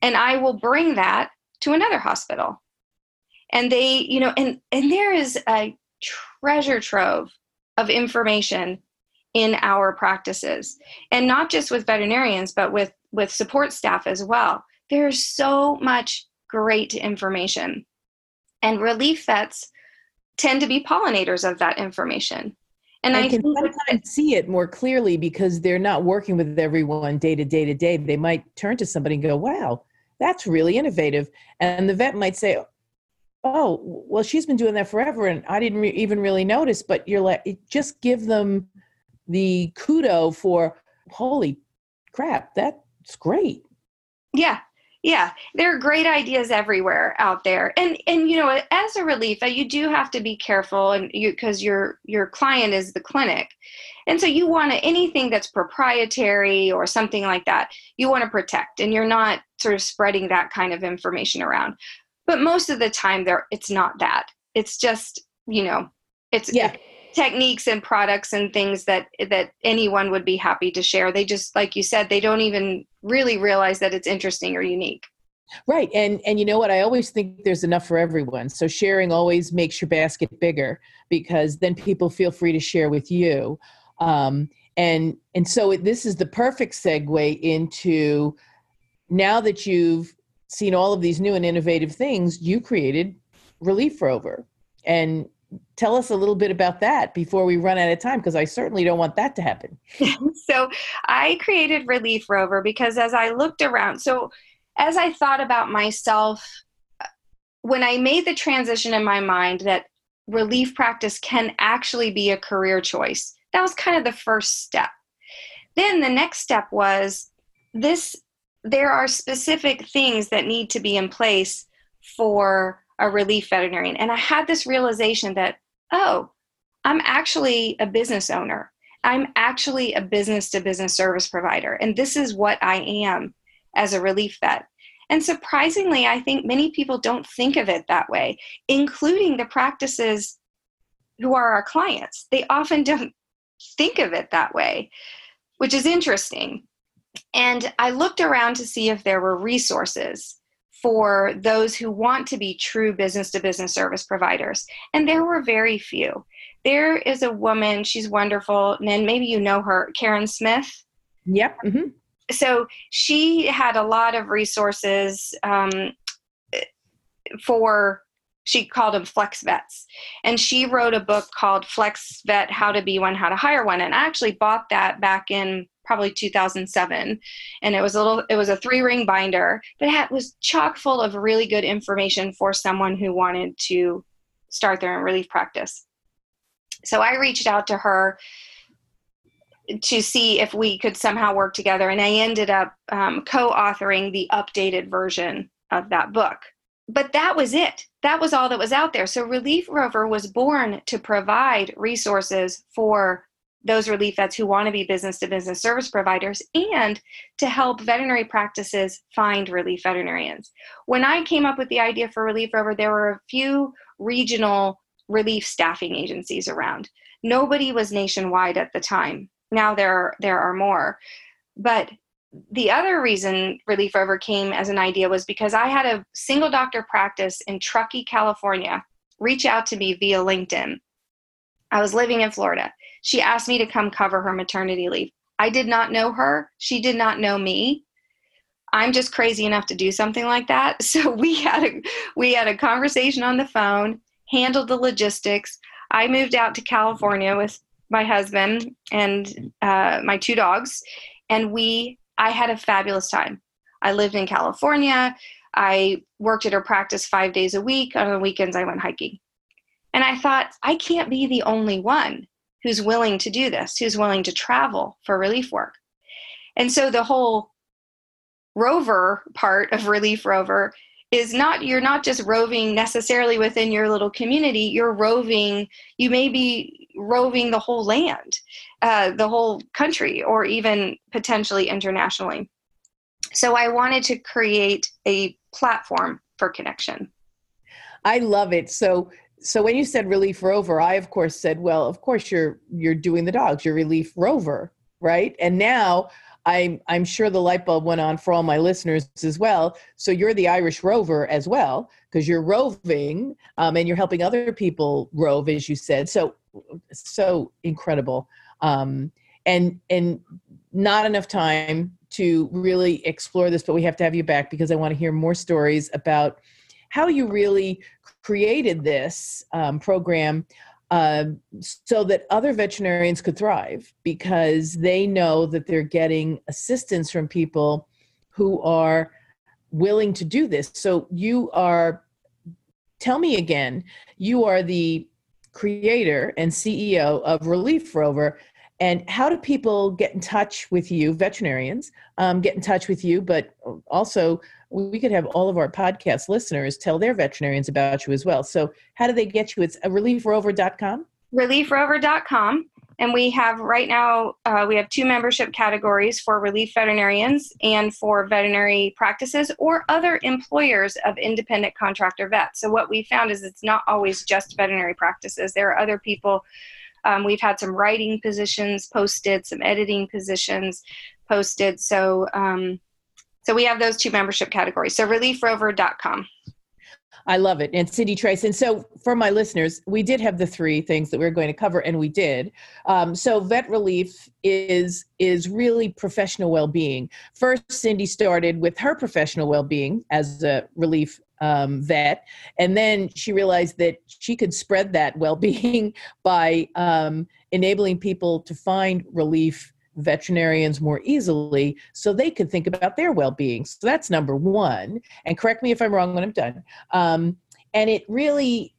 and 0.03 0.17
i 0.17 0.37
will 0.37 0.55
bring 0.55 0.95
that 0.95 1.31
to 1.61 1.73
another 1.73 1.99
hospital. 1.99 2.63
And 3.51 3.73
they 3.73 3.99
you 3.99 4.21
know 4.21 4.33
and 4.37 4.61
and 4.73 4.91
there 4.91 5.13
is 5.13 5.39
a 5.49 5.77
treasure 6.03 6.81
trove 6.81 7.31
of 7.77 7.91
information 7.91 8.83
in 9.35 9.57
our 9.61 9.93
practices. 9.93 10.79
And 11.11 11.27
not 11.27 11.51
just 11.51 11.71
with 11.71 11.87
veterinarians 11.87 12.53
but 12.53 12.73
with 12.73 12.93
with 13.13 13.33
support 13.33 13.73
staff 13.73 14.07
as 14.07 14.23
well. 14.23 14.65
There's 14.91 15.25
so 15.25 15.77
much 15.77 16.27
great 16.49 16.95
information. 16.95 17.87
And 18.63 18.81
relief 18.81 19.25
vets 19.27 19.71
tend 20.37 20.61
to 20.61 20.67
be 20.67 20.85
pollinators 20.85 21.49
of 21.49 21.59
that 21.59 21.79
information. 21.79 22.57
And, 23.05 23.15
and 23.15 23.25
I 23.25 23.29
can 23.29 23.43
sometimes 23.43 24.11
see 24.11 24.35
it 24.35 24.49
more 24.49 24.67
clearly 24.67 25.17
because 25.17 25.61
they're 25.61 25.79
not 25.79 26.05
working 26.05 26.37
with 26.37 26.59
everyone 26.59 27.19
day 27.19 27.37
to 27.37 27.45
day 27.45 27.65
to 27.65 27.75
day. 27.75 27.97
They 27.97 28.17
might 28.17 28.45
turn 28.57 28.77
to 28.79 28.87
somebody 28.87 29.15
and 29.15 29.23
go, 29.23 29.37
"Wow, 29.37 29.85
that's 30.19 30.47
really 30.47 30.77
innovative," 30.77 31.31
and 31.61 31.89
the 31.89 31.95
vet 31.95 32.15
might 32.15 32.37
say, 32.37 32.63
"Oh, 33.45 33.81
well, 33.83 34.23
she's 34.23 34.47
been 34.47 34.57
doing 34.57 34.75
that 34.75 34.89
forever, 34.89 35.27
and 35.27 35.45
I 35.49 35.61
didn't 35.61 35.81
re- 35.81 35.91
even 35.91 36.21
really 36.21 36.45
notice." 36.45 36.83
But 36.83 37.07
you're 37.09 37.21
like, 37.21 37.59
just 37.69 38.01
give 38.01 38.27
them 38.27 38.69
the 39.27 39.73
kudo 39.77 40.35
for, 40.35 40.77
"Holy 41.11 41.61
crap, 42.13 42.55
that's 42.55 43.17
great." 43.19 43.65
Yeah, 44.35 44.61
yeah 45.03 45.33
there 45.55 45.75
are 45.75 45.79
great 45.79 46.07
ideas 46.07 46.51
everywhere 46.51 47.15
out 47.19 47.45
there. 47.45 47.73
And 47.79 48.01
and 48.07 48.31
you 48.31 48.37
know 48.37 48.61
as 48.71 48.97
a 48.97 49.05
relief 49.05 49.39
you 49.43 49.69
do 49.69 49.89
have 49.89 50.11
to 50.13 50.21
be 50.21 50.37
careful 50.37 50.93
and 50.93 51.11
you 51.13 51.31
because 51.31 51.63
your 51.63 51.99
your 52.05 52.27
client 52.27 52.75
is 52.75 52.93
the 52.93 53.01
clinic. 53.01 53.49
And 54.07 54.21
so 54.21 54.27
you 54.27 54.47
want 54.47 54.73
to 54.73 54.79
anything 54.79 55.31
that's 55.31 55.49
proprietary 55.49 56.73
or 56.73 56.87
something 56.87 57.23
like 57.23 57.45
that 57.45 57.71
you 57.97 58.09
want 58.11 58.25
to 58.25 58.31
protect 58.31 58.81
and 58.81 58.93
you're 58.93 59.07
not 59.07 59.41
sort 59.59 59.75
of 59.75 59.83
spreading 59.83 60.29
that 60.29 60.51
kind 60.51 60.73
of 60.73 60.83
information 60.83 61.43
around. 61.43 61.75
But 62.27 62.41
most 62.41 62.71
of 62.71 62.79
the 62.79 62.91
time 62.91 63.25
there 63.25 63.47
it's 63.51 63.71
not 63.71 63.99
that. 63.99 64.27
It's 64.55 64.79
just 64.79 65.23
you 65.47 65.65
know 65.65 65.89
it's 66.33 66.53
yeah 66.53 66.75
techniques 67.15 67.67
and 67.67 67.83
products 67.83 68.33
and 68.33 68.53
things 68.53 68.85
that 68.85 69.09
that 69.31 69.53
anyone 69.65 70.11
would 70.11 70.25
be 70.25 70.37
happy 70.37 70.71
to 70.71 70.83
share. 70.83 71.13
They 71.13 71.25
just 71.25 71.55
like 71.55 71.77
you 71.77 71.83
said 71.83 72.09
they 72.09 72.21
don't 72.21 72.41
even 72.41 72.85
really 73.03 73.39
realize 73.39 73.79
that 73.79 73.95
it's 73.95 74.07
interesting 74.07 74.57
or 74.57 74.63
unique. 74.63 75.05
Right 75.67 75.91
and 75.95 76.21
and 76.27 76.39
you 76.39 76.45
know 76.45 76.59
what? 76.59 76.71
I 76.71 76.81
always 76.81 77.11
think 77.11 77.45
there's 77.45 77.65
enough 77.65 77.87
for 77.87 77.99
everyone. 77.99 78.49
So 78.49 78.69
sharing 78.69 79.13
always 79.13 79.53
makes 79.53 79.81
your 79.81 79.89
basket 79.89 80.39
bigger 80.41 80.81
because 81.09 81.59
then 81.59 81.75
people 81.75 82.11
feel 82.11 82.31
free 82.31 82.53
to 82.53 82.61
share 82.61 82.91
with 82.91 83.11
you. 83.11 83.59
Um, 84.01 84.49
and 84.77 85.17
and 85.35 85.47
so 85.47 85.73
it, 85.73 85.85
this 85.85 86.07
is 86.07 86.17
the 86.17 86.27
perfect 86.27 86.75
segue 86.75 87.41
into 87.41 88.37
now 89.09 89.41
that 89.41 89.67
you've 89.67 90.15
seen 90.49 90.75
all 90.75 90.93
of 90.93 91.01
these 91.01 91.21
new 91.21 91.35
and 91.35 91.45
innovative 91.45 91.93
things 91.93 92.41
you 92.41 92.61
created 92.61 93.15
relief 93.61 94.01
rover. 94.01 94.47
And 94.85 95.29
tell 95.77 95.97
us 95.97 96.11
a 96.11 96.17
little 96.17 96.35
bit 96.35 96.51
about 96.51 96.81
that 96.81 97.15
before 97.15 97.45
we 97.45 97.57
run 97.57 97.79
out 97.79 97.91
of 97.91 97.99
time 97.99 98.19
because 98.19 98.37
I 98.37 98.45
certainly 98.45 98.85
don't 98.85 98.99
want 98.99 99.17
that 99.17 99.37
to 99.37 99.43
happen. 99.43 99.79
so, 100.47 100.71
I 101.07 101.39
created 101.41 101.87
Relief 101.87 102.29
Rover 102.29 102.63
because 102.63 102.99
as 102.99 103.15
I 103.15 103.31
looked 103.31 103.63
around, 103.63 104.01
so 104.01 104.31
as 104.77 104.97
I 104.97 105.13
thought 105.13 105.41
about 105.41 105.71
myself, 105.71 106.47
when 107.63 107.83
I 107.83 107.97
made 107.97 108.27
the 108.27 108.35
transition 108.35 108.95
in 108.95 109.05
my 109.05 109.21
mind 109.21 109.61
that 109.61 109.87
relief 110.27 110.75
practice 110.75 111.19
can 111.19 111.55
actually 111.59 112.11
be 112.11 112.31
a 112.31 112.37
career 112.37 112.81
choice, 112.81 113.35
that 113.53 113.63
was 113.63 113.75
kind 113.75 113.97
of 113.97 114.05
the 114.05 114.19
first 114.19 114.63
step. 114.63 114.91
Then 115.77 116.01
the 116.01 116.09
next 116.09 116.39
step 116.39 116.69
was 116.71 117.31
this 117.75 118.17
there 118.65 118.91
are 118.91 119.09
specific 119.09 119.89
things 119.89 120.29
that 120.29 120.47
need 120.47 120.71
to 120.71 120.81
be 120.81 120.97
in 120.97 121.09
place 121.09 121.67
for 122.17 122.83
a 122.99 123.09
relief 123.11 123.49
veterinarian. 123.49 123.97
And 123.97 124.11
I 124.11 124.17
had 124.17 124.47
this 124.47 124.67
realization 124.67 125.35
that, 125.35 125.57
oh, 125.93 126.31
I'm 126.85 127.01
actually 127.05 127.77
a 127.81 127.87
business 127.87 128.31
owner. 128.31 128.73
I'm 129.05 129.29
actually 129.37 129.95
a 129.95 130.01
business 130.01 130.51
to 130.51 130.61
business 130.61 130.95
service 130.95 131.29
provider. 131.29 131.75
And 131.75 131.97
this 131.97 132.17
is 132.17 132.35
what 132.35 132.59
I 132.63 132.81
am 132.81 133.35
as 133.77 133.93
a 133.93 134.01
relief 134.01 134.39
vet. 134.41 134.67
And 135.11 135.23
surprisingly, 135.23 136.07
I 136.07 136.21
think 136.21 136.45
many 136.45 136.71
people 136.71 136.99
don't 136.99 137.27
think 137.27 137.57
of 137.57 137.69
it 137.69 137.85
that 137.89 138.11
way, 138.11 138.39
including 138.67 139.37
the 139.37 139.47
practices 139.47 140.37
who 141.19 141.35
are 141.35 141.53
our 141.53 141.63
clients. 141.63 142.27
They 142.31 142.45
often 142.51 142.83
don't 142.85 143.13
think 143.77 143.99
of 143.99 144.13
it 144.13 144.31
that 144.31 144.55
way, 144.55 144.91
which 145.59 145.75
is 145.75 145.87
interesting. 145.87 146.65
And 147.35 147.73
I 147.79 147.91
looked 147.91 148.21
around 148.21 148.57
to 148.57 148.67
see 148.67 148.91
if 148.91 149.03
there 149.03 149.21
were 149.21 149.37
resources 149.37 150.38
for 150.83 151.35
those 151.37 151.75
who 151.75 151.91
want 151.91 152.27
to 152.29 152.37
be 152.37 152.55
true 152.55 152.93
business 152.93 153.31
to 153.33 153.41
business 153.41 153.75
service 153.75 154.05
providers. 154.05 154.67
And 154.95 155.09
there 155.09 155.25
were 155.25 155.43
very 155.43 155.79
few. 155.79 156.25
There 156.65 156.97
is 156.99 157.23
a 157.23 157.33
woman, 157.33 157.85
she's 157.85 158.09
wonderful, 158.09 158.79
and 158.85 159.07
maybe 159.07 159.27
you 159.27 159.41
know 159.41 159.63
her, 159.63 159.91
Karen 159.99 160.27
Smith. 160.27 160.71
Yep. 161.27 161.57
Mm-hmm. 161.65 161.89
So 162.31 162.67
she 162.91 163.47
had 163.47 163.77
a 163.77 163.83
lot 163.83 164.15
of 164.15 164.29
resources 164.29 165.35
um, 165.43 165.93
for 167.43 168.03
she 168.45 168.65
called 168.65 168.95
them 168.95 169.05
flex 169.05 169.43
vets 169.43 169.87
and 170.25 170.41
she 170.41 170.65
wrote 170.65 170.95
a 170.95 171.01
book 171.01 171.29
called 171.35 171.67
flex 171.67 172.23
vet 172.27 172.51
how 172.51 172.73
to 172.73 172.81
be 172.81 172.99
one 172.99 173.15
how 173.15 173.29
to 173.29 173.37
hire 173.37 173.63
one 173.65 173.83
and 173.83 173.95
i 173.95 173.99
actually 173.99 174.33
bought 174.33 174.65
that 174.71 175.03
back 175.03 175.31
in 175.31 175.67
probably 175.89 176.13
2007 176.13 177.19
and 177.63 177.75
it 177.75 177.81
was 177.81 177.95
a 177.95 177.99
little 177.99 178.23
it 178.29 178.37
was 178.37 178.51
a 178.51 178.57
three 178.57 178.83
ring 178.83 179.07
binder 179.07 179.61
but 179.81 179.89
it 179.89 180.11
was 180.11 180.37
chock 180.43 180.77
full 180.77 181.01
of 181.01 181.15
really 181.15 181.47
good 181.47 181.65
information 181.65 182.31
for 182.31 182.53
someone 182.53 182.95
who 182.95 183.13
wanted 183.15 183.57
to 183.59 184.05
start 184.51 184.81
their 184.81 184.97
own 184.97 185.03
relief 185.03 185.29
practice. 185.31 185.87
So 186.85 187.01
i 187.01 187.19
reached 187.19 187.47
out 187.47 187.67
to 187.69 187.79
her 187.79 188.19
to 189.83 190.03
see 190.03 190.41
if 190.41 190.53
we 190.53 190.79
could 190.79 190.97
somehow 190.97 191.35
work 191.35 191.55
together 191.55 191.89
and 191.89 192.01
i 192.03 192.11
ended 192.11 192.51
up 192.51 192.75
um, 192.91 193.25
co-authoring 193.25 194.13
the 194.13 194.29
updated 194.31 194.91
version 194.91 195.51
of 195.71 195.89
that 195.89 196.13
book. 196.13 196.39
But 196.91 197.13
that 197.13 197.37
was 197.37 197.53
it. 197.53 197.85
That 198.03 198.21
was 198.21 198.33
all 198.33 198.49
that 198.49 198.59
was 198.59 198.73
out 198.73 198.95
there. 198.95 199.07
So 199.07 199.23
relief 199.23 199.69
rover 199.69 200.07
was 200.07 200.27
born 200.27 200.81
to 200.87 200.99
provide 200.99 201.75
resources 201.77 202.65
for 202.75 203.28
those 203.69 203.89
relief 203.89 204.17
vets 204.17 204.35
who 204.35 204.47
want 204.47 204.67
to 204.67 204.73
be 204.73 204.85
business 204.85 205.19
to 205.19 205.29
business 205.29 205.61
service 205.61 205.91
providers 205.91 206.43
and 206.55 207.01
to 207.37 207.47
help 207.47 207.81
veterinary 207.83 208.25
practices 208.25 209.03
find 209.15 209.49
relief 209.51 209.83
veterinarians. 209.83 210.51
When 210.87 211.05
I 211.05 211.23
came 211.23 211.45
up 211.45 211.59
with 211.59 211.69
the 211.69 211.79
idea 211.79 212.11
for 212.11 212.25
Relief 212.25 212.51
Rover, 212.55 212.75
there 212.75 212.91
were 212.91 213.11
a 213.11 213.21
few 213.29 213.75
regional 213.99 214.81
relief 215.09 215.47
staffing 215.47 215.95
agencies 215.95 216.49
around. 216.49 216.89
Nobody 217.23 217.71
was 217.71 217.93
nationwide 217.93 218.57
at 218.57 218.73
the 218.73 218.81
time. 218.81 219.29
Now 219.53 219.75
there 219.75 220.15
there 220.21 220.41
are 220.41 220.55
more. 220.55 220.99
But 221.57 221.91
the 222.53 222.71
other 222.71 223.03
reason 223.03 223.59
Relief 223.67 223.95
Rover 223.95 224.19
came 224.19 224.53
as 224.53 224.71
an 224.71 224.79
idea 224.79 225.09
was 225.09 225.25
because 225.25 225.55
I 225.55 225.67
had 225.67 225.87
a 225.87 226.05
single 226.15 226.51
doctor 226.51 226.87
practice 226.89 227.41
in 227.47 227.61
Truckee, 227.61 228.05
California, 228.05 228.85
reach 229.19 229.45
out 229.45 229.67
to 229.67 229.77
me 229.77 229.95
via 229.95 230.19
LinkedIn. 230.19 230.77
I 231.71 231.81
was 231.83 231.93
living 231.93 232.23
in 232.23 232.31
Florida 232.31 232.73
she 233.03 233.21
asked 233.21 233.49
me 233.49 233.59
to 233.59 233.67
come 233.67 233.91
cover 233.91 234.23
her 234.23 234.33
maternity 234.33 234.89
leave. 234.89 235.11
I 235.39 235.51
did 235.51 235.67
not 235.67 235.93
know 235.93 236.13
her. 236.13 236.51
She 236.59 236.81
did 236.81 236.97
not 236.97 237.21
know 237.21 237.39
me. 237.39 237.85
I'm 238.73 238.93
just 238.93 239.13
crazy 239.13 239.47
enough 239.47 239.67
to 239.67 239.75
do 239.75 239.91
something 239.91 240.25
like 240.25 240.47
that. 240.49 240.83
So 240.83 241.11
we 241.11 241.43
had 241.43 241.65
a 241.65 241.83
we 242.17 242.35
had 242.35 242.49
a 242.49 242.57
conversation 242.57 243.23
on 243.23 243.37
the 243.37 243.47
phone, 243.47 244.01
handled 244.29 244.69
the 244.69 244.77
logistics. 244.77 245.59
I 245.91 246.07
moved 246.09 246.35
out 246.35 246.55
to 246.57 246.61
California 246.61 247.37
with 247.37 247.59
my 247.91 248.05
husband 248.05 248.75
and 248.93 249.53
uh, 249.63 250.01
my 250.05 250.19
two 250.19 250.35
dogs, 250.35 250.83
and 251.31 251.53
we 251.53 251.99
I 252.19 252.31
had 252.31 252.51
a 252.51 252.57
fabulous 252.57 253.09
time. 253.09 253.41
I 253.81 253.93
lived 253.93 254.15
in 254.15 254.27
California. 254.27 255.17
I 255.55 256.03
worked 256.19 256.47
at 256.47 256.53
her 256.53 256.61
practice 256.61 257.07
five 257.07 257.33
days 257.33 257.55
a 257.55 257.61
week. 257.61 257.97
On 257.97 258.11
the 258.11 258.19
weekends, 258.19 258.57
I 258.57 258.65
went 258.65 258.81
hiking. 258.81 259.19
And 259.95 260.05
I 260.05 260.17
thought, 260.19 260.51
I 260.63 260.77
can't 260.77 261.09
be 261.09 261.27
the 261.27 261.43
only 261.43 261.81
one 261.81 262.27
who's 262.63 262.83
willing 262.83 263.19
to 263.19 263.31
do 263.31 263.51
this, 263.51 263.77
who's 263.77 263.99
willing 263.99 264.23
to 264.25 264.33
travel 264.33 264.99
for 265.05 265.19
relief 265.19 265.53
work. 265.53 265.75
And 266.57 266.71
so 266.71 266.91
the 266.91 267.05
whole 267.05 267.51
rover 268.55 269.23
part 269.35 269.73
of 269.73 269.87
Relief 269.87 270.27
Rover 270.27 270.73
is 271.11 271.33
not 271.33 271.65
you're 271.65 271.81
not 271.81 272.05
just 272.05 272.23
roving 272.25 272.75
necessarily 272.75 273.39
within 273.39 273.73
your 273.73 273.89
little 273.89 274.11
community 274.11 274.61
you're 274.61 274.93
roving 274.93 275.67
you 275.97 276.11
may 276.11 276.29
be 276.29 276.87
roving 276.97 277.51
the 277.51 277.59
whole 277.59 277.83
land 277.83 278.41
uh, 278.83 279.11
the 279.13 279.29
whole 279.29 279.61
country 279.75 280.23
or 280.23 280.45
even 280.45 280.97
potentially 281.11 281.69
internationally. 281.69 282.49
So 283.33 283.57
i 283.57 283.69
wanted 283.69 284.03
to 284.05 284.19
create 284.19 284.91
a 285.07 285.37
platform 285.53 286.21
for 286.39 286.49
connection. 286.49 287.11
I 288.05 288.19
love 288.19 288.53
it. 288.53 288.71
So 288.71 289.11
so 289.41 289.63
when 289.63 289.77
you 289.77 289.85
said 289.85 290.09
relief 290.09 290.43
rover 290.43 290.81
i 290.81 290.95
of 290.95 291.11
course 291.11 291.37
said 291.37 291.59
well 291.61 291.87
of 291.87 292.01
course 292.01 292.31
you're 292.31 292.59
you're 292.71 292.95
doing 292.95 293.25
the 293.25 293.33
dogs 293.33 293.65
you're 293.65 293.75
relief 293.75 294.13
rover 294.17 294.73
right? 295.01 295.35
And 295.41 295.59
now 295.59 296.09
i'm 296.47 296.81
i'm 296.87 297.05
sure 297.05 297.31
the 297.31 297.41
light 297.41 297.67
bulb 297.67 297.85
went 297.85 298.01
on 298.01 298.17
for 298.17 298.33
all 298.33 298.43
my 298.43 298.59
listeners 298.59 299.09
as 299.25 299.39
well. 299.39 299.77
So 299.97 300.11
you're 300.11 300.35
the 300.35 300.49
irish 300.49 300.83
rover 300.83 301.27
as 301.29 301.49
well 301.49 301.91
because 302.11 302.29
you're 302.29 302.43
roving 302.43 303.37
um, 303.59 303.77
and 303.77 303.87
you're 303.89 303.97
helping 303.97 304.23
other 304.23 304.53
people 304.53 305.11
rove 305.13 305.49
as 305.49 305.69
you 305.69 305.77
said. 305.77 306.09
So 306.09 306.35
so 306.93 307.53
incredible. 307.65 308.29
Um, 308.61 309.13
and 309.47 309.81
and 309.91 310.21
not 310.73 311.07
enough 311.07 311.29
time 311.29 311.93
to 312.11 312.49
really 312.53 313.05
explore 313.07 313.51
this 313.51 313.63
but 313.63 313.75
we 313.75 313.83
have 313.83 313.97
to 313.97 314.05
have 314.05 314.15
you 314.15 314.25
back 314.25 314.51
because 314.51 314.71
i 314.71 314.75
want 314.75 314.93
to 314.93 314.99
hear 314.99 315.13
more 315.13 315.35
stories 315.35 315.91
about 315.93 316.41
how 316.89 317.09
you 317.09 317.27
really 317.27 317.83
created 318.23 318.85
this 318.85 319.45
um, 319.53 319.79
program 319.79 320.47
um, 320.91 321.39
so 321.61 322.03
that 322.05 322.27
other 322.31 322.53
veterinarians 322.53 323.21
could 323.21 323.37
thrive 323.37 323.93
because 324.05 324.73
they 324.75 325.07
know 325.07 325.45
that 325.47 325.67
they're 325.67 325.83
getting 325.83 326.39
assistance 326.49 327.11
from 327.11 327.29
people 327.29 327.89
who 328.31 328.61
are 328.63 329.13
willing 329.71 330.15
to 330.15 330.25
do 330.25 330.47
this. 330.47 330.71
So 330.75 331.07
you 331.11 331.51
are, 331.51 332.05
tell 333.01 333.19
me 333.19 333.37
again, 333.37 333.85
you 334.17 334.45
are 334.45 334.63
the 334.63 335.07
creator 335.53 336.33
and 336.39 336.51
CEO 336.51 337.23
of 337.23 337.47
Relief 337.47 337.95
Rover. 337.95 338.39
And 338.81 339.09
how 339.11 339.29
do 339.29 339.37
people 339.37 339.91
get 339.91 340.15
in 340.15 340.21
touch 340.21 340.71
with 340.71 340.91
you, 340.93 341.13
veterinarians, 341.13 341.91
um, 342.17 342.41
get 342.41 342.55
in 342.55 342.61
touch 342.61 342.89
with 342.89 343.05
you, 343.05 343.21
but 343.21 343.55
also 343.89 344.41
we 344.71 345.01
could 345.01 345.11
have 345.11 345.27
all 345.27 345.49
of 345.49 345.57
our 345.57 345.71
podcast 345.71 346.29
listeners 346.29 346.77
tell 346.77 346.99
their 346.99 347.15
veterinarians 347.15 347.69
about 347.69 348.07
you 348.07 348.13
as 348.13 348.25
well. 348.25 348.43
So, 348.43 348.73
how 348.95 349.07
do 349.07 349.13
they 349.13 349.27
get 349.27 349.57
you? 349.57 349.63
It's 349.63 349.79
reliefrover.com? 349.79 351.07
Reliefrover.com. 351.35 352.67
And 353.01 353.15
we 353.15 353.31
have 353.31 353.61
right 353.61 353.87
now, 353.87 354.35
uh, 354.45 354.67
we 354.69 354.75
have 354.75 354.89
two 354.89 355.05
membership 355.05 355.53
categories 355.53 356.19
for 356.19 356.41
relief 356.41 356.73
veterinarians 356.75 357.53
and 357.63 357.95
for 357.95 358.27
veterinary 358.27 358.93
practices 358.97 359.53
or 359.59 359.85
other 359.89 360.19
employers 360.25 360.97
of 361.05 361.17
independent 361.17 361.77
contractor 361.77 362.29
vets. 362.29 362.61
So, 362.61 362.71
what 362.71 362.91
we 362.91 363.05
found 363.05 363.31
is 363.31 363.43
it's 363.43 363.63
not 363.63 363.83
always 363.87 364.25
just 364.25 364.57
veterinary 364.57 364.95
practices, 364.95 365.53
there 365.53 365.71
are 365.71 365.79
other 365.79 365.99
people. 365.99 366.45
Um, 367.05 367.25
we've 367.25 367.41
had 367.41 367.59
some 367.59 367.71
writing 367.75 368.21
positions 368.23 368.89
posted, 368.93 369.47
some 369.47 369.63
editing 369.63 370.09
positions 370.09 370.83
posted. 371.29 371.81
So, 371.81 372.27
um, 372.35 372.81
so 373.43 373.55
we 373.55 373.65
have 373.65 373.79
those 373.79 373.97
two 373.97 374.11
membership 374.11 374.51
categories. 374.51 374.95
So 374.95 375.07
reliefrover.com. 375.07 376.27
I 377.29 377.37
love 377.37 377.61
it. 377.61 377.71
And 377.75 377.89
Cindy 377.89 378.15
Trice. 378.15 378.45
And 378.45 378.57
so 378.57 378.87
for 379.05 379.15
my 379.15 379.29
listeners, 379.29 379.83
we 379.87 380.03
did 380.03 380.19
have 380.21 380.39
the 380.39 380.47
three 380.47 380.81
things 380.81 381.11
that 381.11 381.19
we 381.19 381.27
are 381.27 381.31
going 381.31 381.49
to 381.49 381.53
cover, 381.53 381.81
and 381.81 381.99
we 381.99 382.09
did. 382.09 382.51
Um, 382.87 383.15
so 383.15 383.39
vet 383.41 383.69
relief 383.69 384.29
is 384.43 385.05
is 385.19 385.49
really 385.49 385.91
professional 385.91 386.51
well-being. 386.51 387.11
First, 387.35 387.71
Cindy 387.71 388.07
started 388.07 388.59
with 388.59 388.79
her 388.79 388.95
professional 388.95 389.47
well-being 389.47 390.05
as 390.11 390.43
a 390.43 390.69
relief 390.75 391.21
um, 391.41 391.83
vet, 391.83 392.27
and 392.59 392.77
then 392.77 393.09
she 393.15 393.33
realized 393.33 393.79
that 393.79 393.99
she 394.07 394.37
could 394.37 394.53
spread 394.53 394.93
that 394.93 395.17
well-being 395.17 395.95
by 396.23 396.69
um, 396.75 397.27
enabling 397.53 397.99
people 397.99 398.41
to 398.41 398.55
find 398.55 399.05
relief 399.13 399.73
veterinarians 399.99 400.81
more 400.81 401.01
easily 401.05 401.77
so 401.93 402.13
they 402.13 402.31
could 402.31 402.51
think 402.51 402.67
about 402.67 402.97
their 402.97 403.13
well-being. 403.13 403.65
So 403.65 403.87
that's 403.87 404.11
number 404.11 404.37
one. 404.37 405.01
And 405.25 405.37
correct 405.37 405.63
me 405.63 405.73
if 405.73 405.83
i'm 405.83 405.93
wrong 405.93 406.15
when 406.15 406.23
i'm 406.25 406.31
done. 406.31 406.63
Um, 406.93 407.37
and 407.75 407.91
it 407.91 408.05
really 408.09 408.75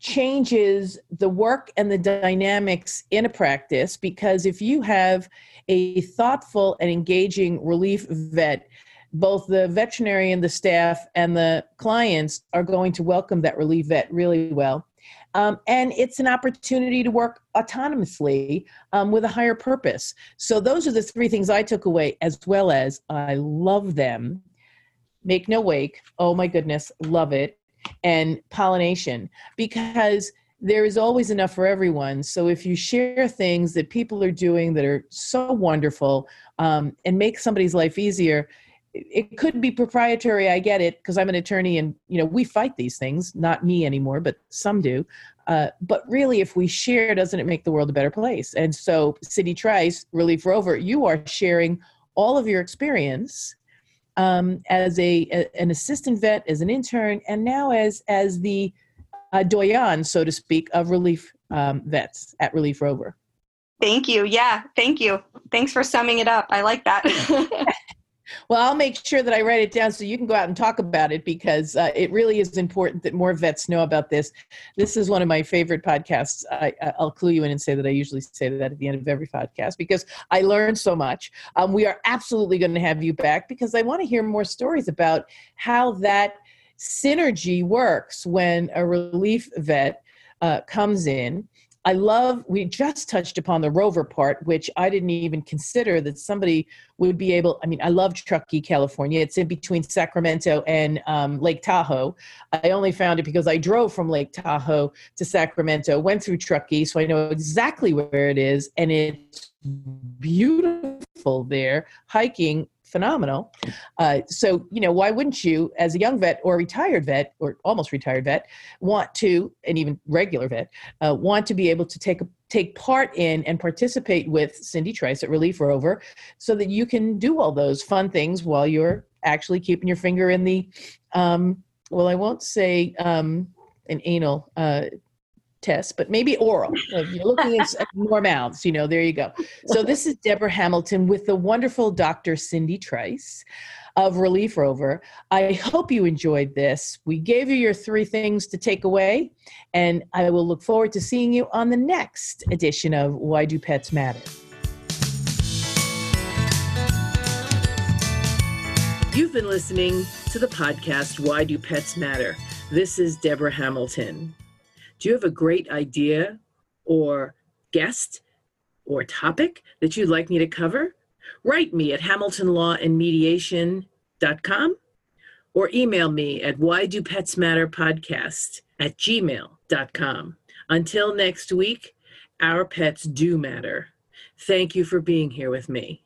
changes 0.00 0.98
the 1.18 1.28
work 1.28 1.70
and 1.76 1.90
the 1.90 1.96
dynamics 1.96 3.04
in 3.10 3.24
a 3.24 3.28
practice 3.28 3.96
because 3.96 4.44
if 4.44 4.60
you 4.60 4.82
have 4.82 5.28
a 5.68 6.02
thoughtful 6.02 6.76
and 6.80 6.90
engaging 6.90 7.64
relief 7.64 8.06
vet 8.10 8.68
both 9.14 9.46
the 9.46 9.68
veterinarian 9.68 10.40
the 10.40 10.48
staff 10.48 11.06
and 11.14 11.36
the 11.36 11.64
clients 11.78 12.42
are 12.52 12.64
going 12.64 12.92
to 12.92 13.02
welcome 13.02 13.40
that 13.40 13.56
relief 13.56 13.86
vet 13.86 14.12
really 14.12 14.52
well 14.52 14.86
um, 15.34 15.58
and 15.66 15.92
it's 15.96 16.20
an 16.20 16.28
opportunity 16.28 17.02
to 17.02 17.10
work 17.10 17.40
autonomously 17.56 18.64
um, 18.92 19.10
with 19.10 19.24
a 19.24 19.28
higher 19.28 19.54
purpose. 19.54 20.14
So, 20.36 20.60
those 20.60 20.86
are 20.86 20.92
the 20.92 21.02
three 21.02 21.28
things 21.28 21.50
I 21.50 21.62
took 21.62 21.86
away, 21.86 22.16
as 22.20 22.38
well 22.46 22.70
as 22.70 23.00
I 23.10 23.34
love 23.34 23.96
them. 23.96 24.42
Make 25.24 25.48
no 25.48 25.60
wake. 25.60 26.00
Oh 26.18 26.34
my 26.34 26.46
goodness, 26.46 26.92
love 27.00 27.32
it. 27.32 27.58
And 28.04 28.40
pollination, 28.50 29.28
because 29.56 30.30
there 30.60 30.84
is 30.84 30.96
always 30.96 31.30
enough 31.30 31.54
for 31.54 31.66
everyone. 31.66 32.22
So, 32.22 32.46
if 32.46 32.64
you 32.64 32.76
share 32.76 33.26
things 33.26 33.74
that 33.74 33.90
people 33.90 34.22
are 34.22 34.30
doing 34.30 34.72
that 34.74 34.84
are 34.84 35.04
so 35.10 35.52
wonderful 35.52 36.28
um, 36.60 36.96
and 37.04 37.18
make 37.18 37.40
somebody's 37.40 37.74
life 37.74 37.98
easier, 37.98 38.48
it 38.94 39.36
could 39.36 39.60
be 39.60 39.70
proprietary 39.70 40.48
i 40.48 40.58
get 40.58 40.80
it 40.80 40.98
because 40.98 41.18
i'm 41.18 41.28
an 41.28 41.34
attorney 41.34 41.78
and 41.78 41.94
you 42.06 42.16
know 42.16 42.24
we 42.24 42.44
fight 42.44 42.76
these 42.76 42.96
things 42.96 43.34
not 43.34 43.64
me 43.64 43.84
anymore 43.84 44.20
but 44.20 44.36
some 44.50 44.80
do 44.80 45.04
uh, 45.46 45.68
but 45.82 46.02
really 46.08 46.40
if 46.40 46.56
we 46.56 46.66
share 46.66 47.14
doesn't 47.14 47.38
it 47.38 47.46
make 47.46 47.64
the 47.64 47.72
world 47.72 47.90
a 47.90 47.92
better 47.92 48.10
place? 48.10 48.54
And 48.54 48.74
so 48.74 49.16
Cindy 49.22 49.54
Trice 49.54 50.06
relief 50.12 50.46
rover 50.46 50.76
you 50.76 51.04
are 51.06 51.22
sharing 51.26 51.80
all 52.14 52.38
of 52.38 52.46
your 52.46 52.60
experience 52.60 53.54
um, 54.16 54.62
as 54.70 54.98
a, 54.98 55.28
a, 55.32 55.60
an 55.60 55.70
assistant 55.70 56.20
vet 56.20 56.48
as 56.48 56.60
an 56.60 56.70
intern 56.70 57.20
and 57.28 57.44
now 57.44 57.70
as 57.70 58.02
as 58.08 58.40
the 58.40 58.72
uh, 59.32 59.42
doyen 59.42 60.04
so 60.04 60.24
to 60.24 60.32
speak 60.32 60.68
of 60.72 60.90
relief 60.90 61.32
um, 61.50 61.82
vets 61.84 62.34
at 62.40 62.54
relief 62.54 62.80
rover. 62.80 63.16
Thank 63.80 64.08
you. 64.08 64.24
Yeah 64.24 64.62
thank 64.76 65.00
you. 65.00 65.22
Thanks 65.50 65.72
for 65.72 65.82
summing 65.82 66.20
it 66.20 66.28
up. 66.28 66.46
I 66.50 66.62
like 66.62 66.84
that 66.84 67.04
Well, 68.48 68.60
I'll 68.60 68.74
make 68.74 69.04
sure 69.04 69.22
that 69.22 69.32
I 69.32 69.40
write 69.40 69.62
it 69.62 69.72
down 69.72 69.92
so 69.92 70.04
you 70.04 70.18
can 70.18 70.26
go 70.26 70.34
out 70.34 70.48
and 70.48 70.56
talk 70.56 70.78
about 70.78 71.12
it 71.12 71.24
because 71.24 71.76
uh, 71.76 71.90
it 71.94 72.10
really 72.10 72.40
is 72.40 72.56
important 72.56 73.02
that 73.04 73.14
more 73.14 73.32
vets 73.32 73.68
know 73.68 73.82
about 73.82 74.10
this. 74.10 74.32
This 74.76 74.96
is 74.96 75.08
one 75.08 75.22
of 75.22 75.28
my 75.28 75.42
favorite 75.42 75.82
podcasts. 75.82 76.44
I, 76.50 76.74
will 76.98 77.10
clue 77.10 77.30
you 77.30 77.44
in 77.44 77.50
and 77.50 77.60
say 77.60 77.74
that 77.74 77.86
I 77.86 77.90
usually 77.90 78.20
say 78.20 78.48
that 78.48 78.72
at 78.72 78.78
the 78.78 78.88
end 78.88 79.00
of 79.00 79.08
every 79.08 79.26
podcast 79.26 79.78
because 79.78 80.04
I 80.30 80.42
learned 80.42 80.78
so 80.78 80.94
much. 80.94 81.32
Um, 81.56 81.72
we 81.72 81.86
are 81.86 82.00
absolutely 82.04 82.58
going 82.58 82.74
to 82.74 82.80
have 82.80 83.02
you 83.02 83.14
back 83.14 83.48
because 83.48 83.74
I 83.74 83.82
want 83.82 84.00
to 84.02 84.06
hear 84.06 84.22
more 84.22 84.44
stories 84.44 84.88
about 84.88 85.24
how 85.56 85.92
that 85.92 86.34
synergy 86.78 87.64
works 87.64 88.26
when 88.26 88.70
a 88.74 88.84
relief 88.84 89.48
vet 89.56 90.02
uh, 90.42 90.60
comes 90.62 91.06
in 91.06 91.48
I 91.86 91.92
love, 91.92 92.44
we 92.48 92.64
just 92.64 93.10
touched 93.10 93.36
upon 93.36 93.60
the 93.60 93.70
rover 93.70 94.04
part, 94.04 94.44
which 94.46 94.70
I 94.76 94.88
didn't 94.88 95.10
even 95.10 95.42
consider 95.42 96.00
that 96.00 96.18
somebody 96.18 96.66
would 96.96 97.18
be 97.18 97.32
able. 97.34 97.60
I 97.62 97.66
mean, 97.66 97.80
I 97.82 97.90
love 97.90 98.14
Truckee, 98.14 98.62
California. 98.62 99.20
It's 99.20 99.36
in 99.36 99.46
between 99.48 99.82
Sacramento 99.82 100.62
and 100.66 101.02
um, 101.06 101.40
Lake 101.40 101.60
Tahoe. 101.60 102.16
I 102.52 102.70
only 102.70 102.90
found 102.90 103.20
it 103.20 103.24
because 103.24 103.46
I 103.46 103.58
drove 103.58 103.92
from 103.92 104.08
Lake 104.08 104.32
Tahoe 104.32 104.92
to 105.16 105.24
Sacramento, 105.24 105.98
went 105.98 106.22
through 106.22 106.38
Truckee, 106.38 106.86
so 106.86 107.00
I 107.00 107.06
know 107.06 107.28
exactly 107.28 107.92
where 107.92 108.30
it 108.30 108.38
is. 108.38 108.70
And 108.78 108.90
it's 108.90 109.50
beautiful 110.20 111.44
there, 111.44 111.86
hiking 112.06 112.66
phenomenal. 112.84 113.52
Uh, 113.98 114.20
so, 114.28 114.66
you 114.70 114.80
know, 114.80 114.92
why 114.92 115.10
wouldn't 115.10 115.42
you, 115.42 115.72
as 115.78 115.94
a 115.94 115.98
young 115.98 116.18
vet 116.18 116.40
or 116.44 116.56
retired 116.56 117.04
vet 117.04 117.34
or 117.38 117.58
almost 117.64 117.92
retired 117.92 118.24
vet, 118.24 118.46
want 118.80 119.12
to, 119.14 119.52
and 119.64 119.76
even 119.76 119.98
regular 120.06 120.48
vet, 120.48 120.70
uh, 121.00 121.14
want 121.18 121.46
to 121.46 121.54
be 121.54 121.70
able 121.70 121.86
to 121.86 121.98
take 121.98 122.20
take 122.50 122.76
part 122.76 123.10
in 123.16 123.42
and 123.44 123.58
participate 123.58 124.28
with 124.28 124.54
Cindy 124.54 124.92
Trice 124.92 125.24
at 125.24 125.30
Relief 125.30 125.60
Rover, 125.60 126.00
so 126.38 126.54
that 126.54 126.68
you 126.68 126.86
can 126.86 127.18
do 127.18 127.40
all 127.40 127.50
those 127.50 127.82
fun 127.82 128.08
things 128.08 128.44
while 128.44 128.66
you're 128.66 129.04
actually 129.24 129.58
keeping 129.58 129.88
your 129.88 129.96
finger 129.96 130.30
in 130.30 130.44
the, 130.44 130.68
um, 131.14 131.62
well, 131.90 132.06
I 132.06 132.14
won't 132.14 132.42
say 132.42 132.94
um, 133.00 133.48
an 133.88 134.00
anal. 134.04 134.52
Uh, 134.56 134.84
test, 135.64 135.96
but 135.96 136.10
maybe 136.10 136.36
oral. 136.36 136.72
If 136.92 137.10
you're 137.10 137.24
looking 137.24 137.58
at 137.58 137.74
more 137.94 138.20
mouths, 138.20 138.64
you 138.64 138.72
know, 138.72 138.86
there 138.86 139.00
you 139.00 139.12
go. 139.12 139.32
So 139.66 139.82
this 139.82 140.06
is 140.06 140.16
Deborah 140.16 140.50
Hamilton 140.50 141.06
with 141.06 141.26
the 141.26 141.34
wonderful 141.34 141.90
Dr. 141.90 142.36
Cindy 142.36 142.78
Trice 142.78 143.44
of 143.96 144.18
Relief 144.18 144.56
Rover. 144.56 145.02
I 145.30 145.52
hope 145.52 145.90
you 145.90 146.04
enjoyed 146.04 146.54
this. 146.54 146.98
We 147.04 147.18
gave 147.18 147.48
you 147.48 147.56
your 147.56 147.72
three 147.72 148.04
things 148.04 148.46
to 148.48 148.58
take 148.58 148.84
away, 148.84 149.32
and 149.72 150.04
I 150.12 150.30
will 150.30 150.46
look 150.46 150.62
forward 150.62 150.92
to 150.92 151.00
seeing 151.00 151.32
you 151.32 151.48
on 151.52 151.70
the 151.70 151.76
next 151.76 152.44
edition 152.50 152.92
of 152.92 153.14
Why 153.14 153.44
Do 153.44 153.58
Pets 153.58 153.92
Matter? 153.92 154.20
You've 159.14 159.32
been 159.32 159.48
listening 159.48 160.04
to 160.32 160.40
the 160.40 160.48
podcast 160.48 161.20
Why 161.20 161.44
Do 161.44 161.56
Pets 161.56 161.96
Matter? 161.96 162.36
This 162.72 162.98
is 162.98 163.16
Deborah 163.16 163.52
Hamilton. 163.52 164.34
Do 164.98 165.08
you 165.08 165.14
have 165.14 165.24
a 165.24 165.30
great 165.30 165.70
idea 165.70 166.38
or 166.84 167.34
guest 167.72 168.20
or 168.84 169.04
topic 169.04 169.62
that 169.80 169.96
you'd 169.96 170.08
like 170.08 170.30
me 170.30 170.38
to 170.38 170.46
cover? 170.46 170.94
Write 171.42 171.74
me 171.74 171.92
at 171.92 172.00
hamiltonlawandmediation.com 172.00 174.76
or 175.54 175.70
email 175.72 176.10
me 176.10 176.42
at 176.42 176.58
why 176.58 176.86
do 176.86 177.02
pets 177.02 177.36
matter 177.36 177.68
podcast 177.68 178.62
at 178.78 178.96
gmail.com. 178.98 180.36
Until 180.68 181.14
next 181.14 181.52
week, 181.52 181.94
our 182.40 182.64
pets 182.64 183.04
do 183.04 183.38
matter. 183.38 183.88
Thank 184.38 184.74
you 184.74 184.84
for 184.84 185.00
being 185.00 185.30
here 185.30 185.50
with 185.50 185.68
me. 185.68 186.03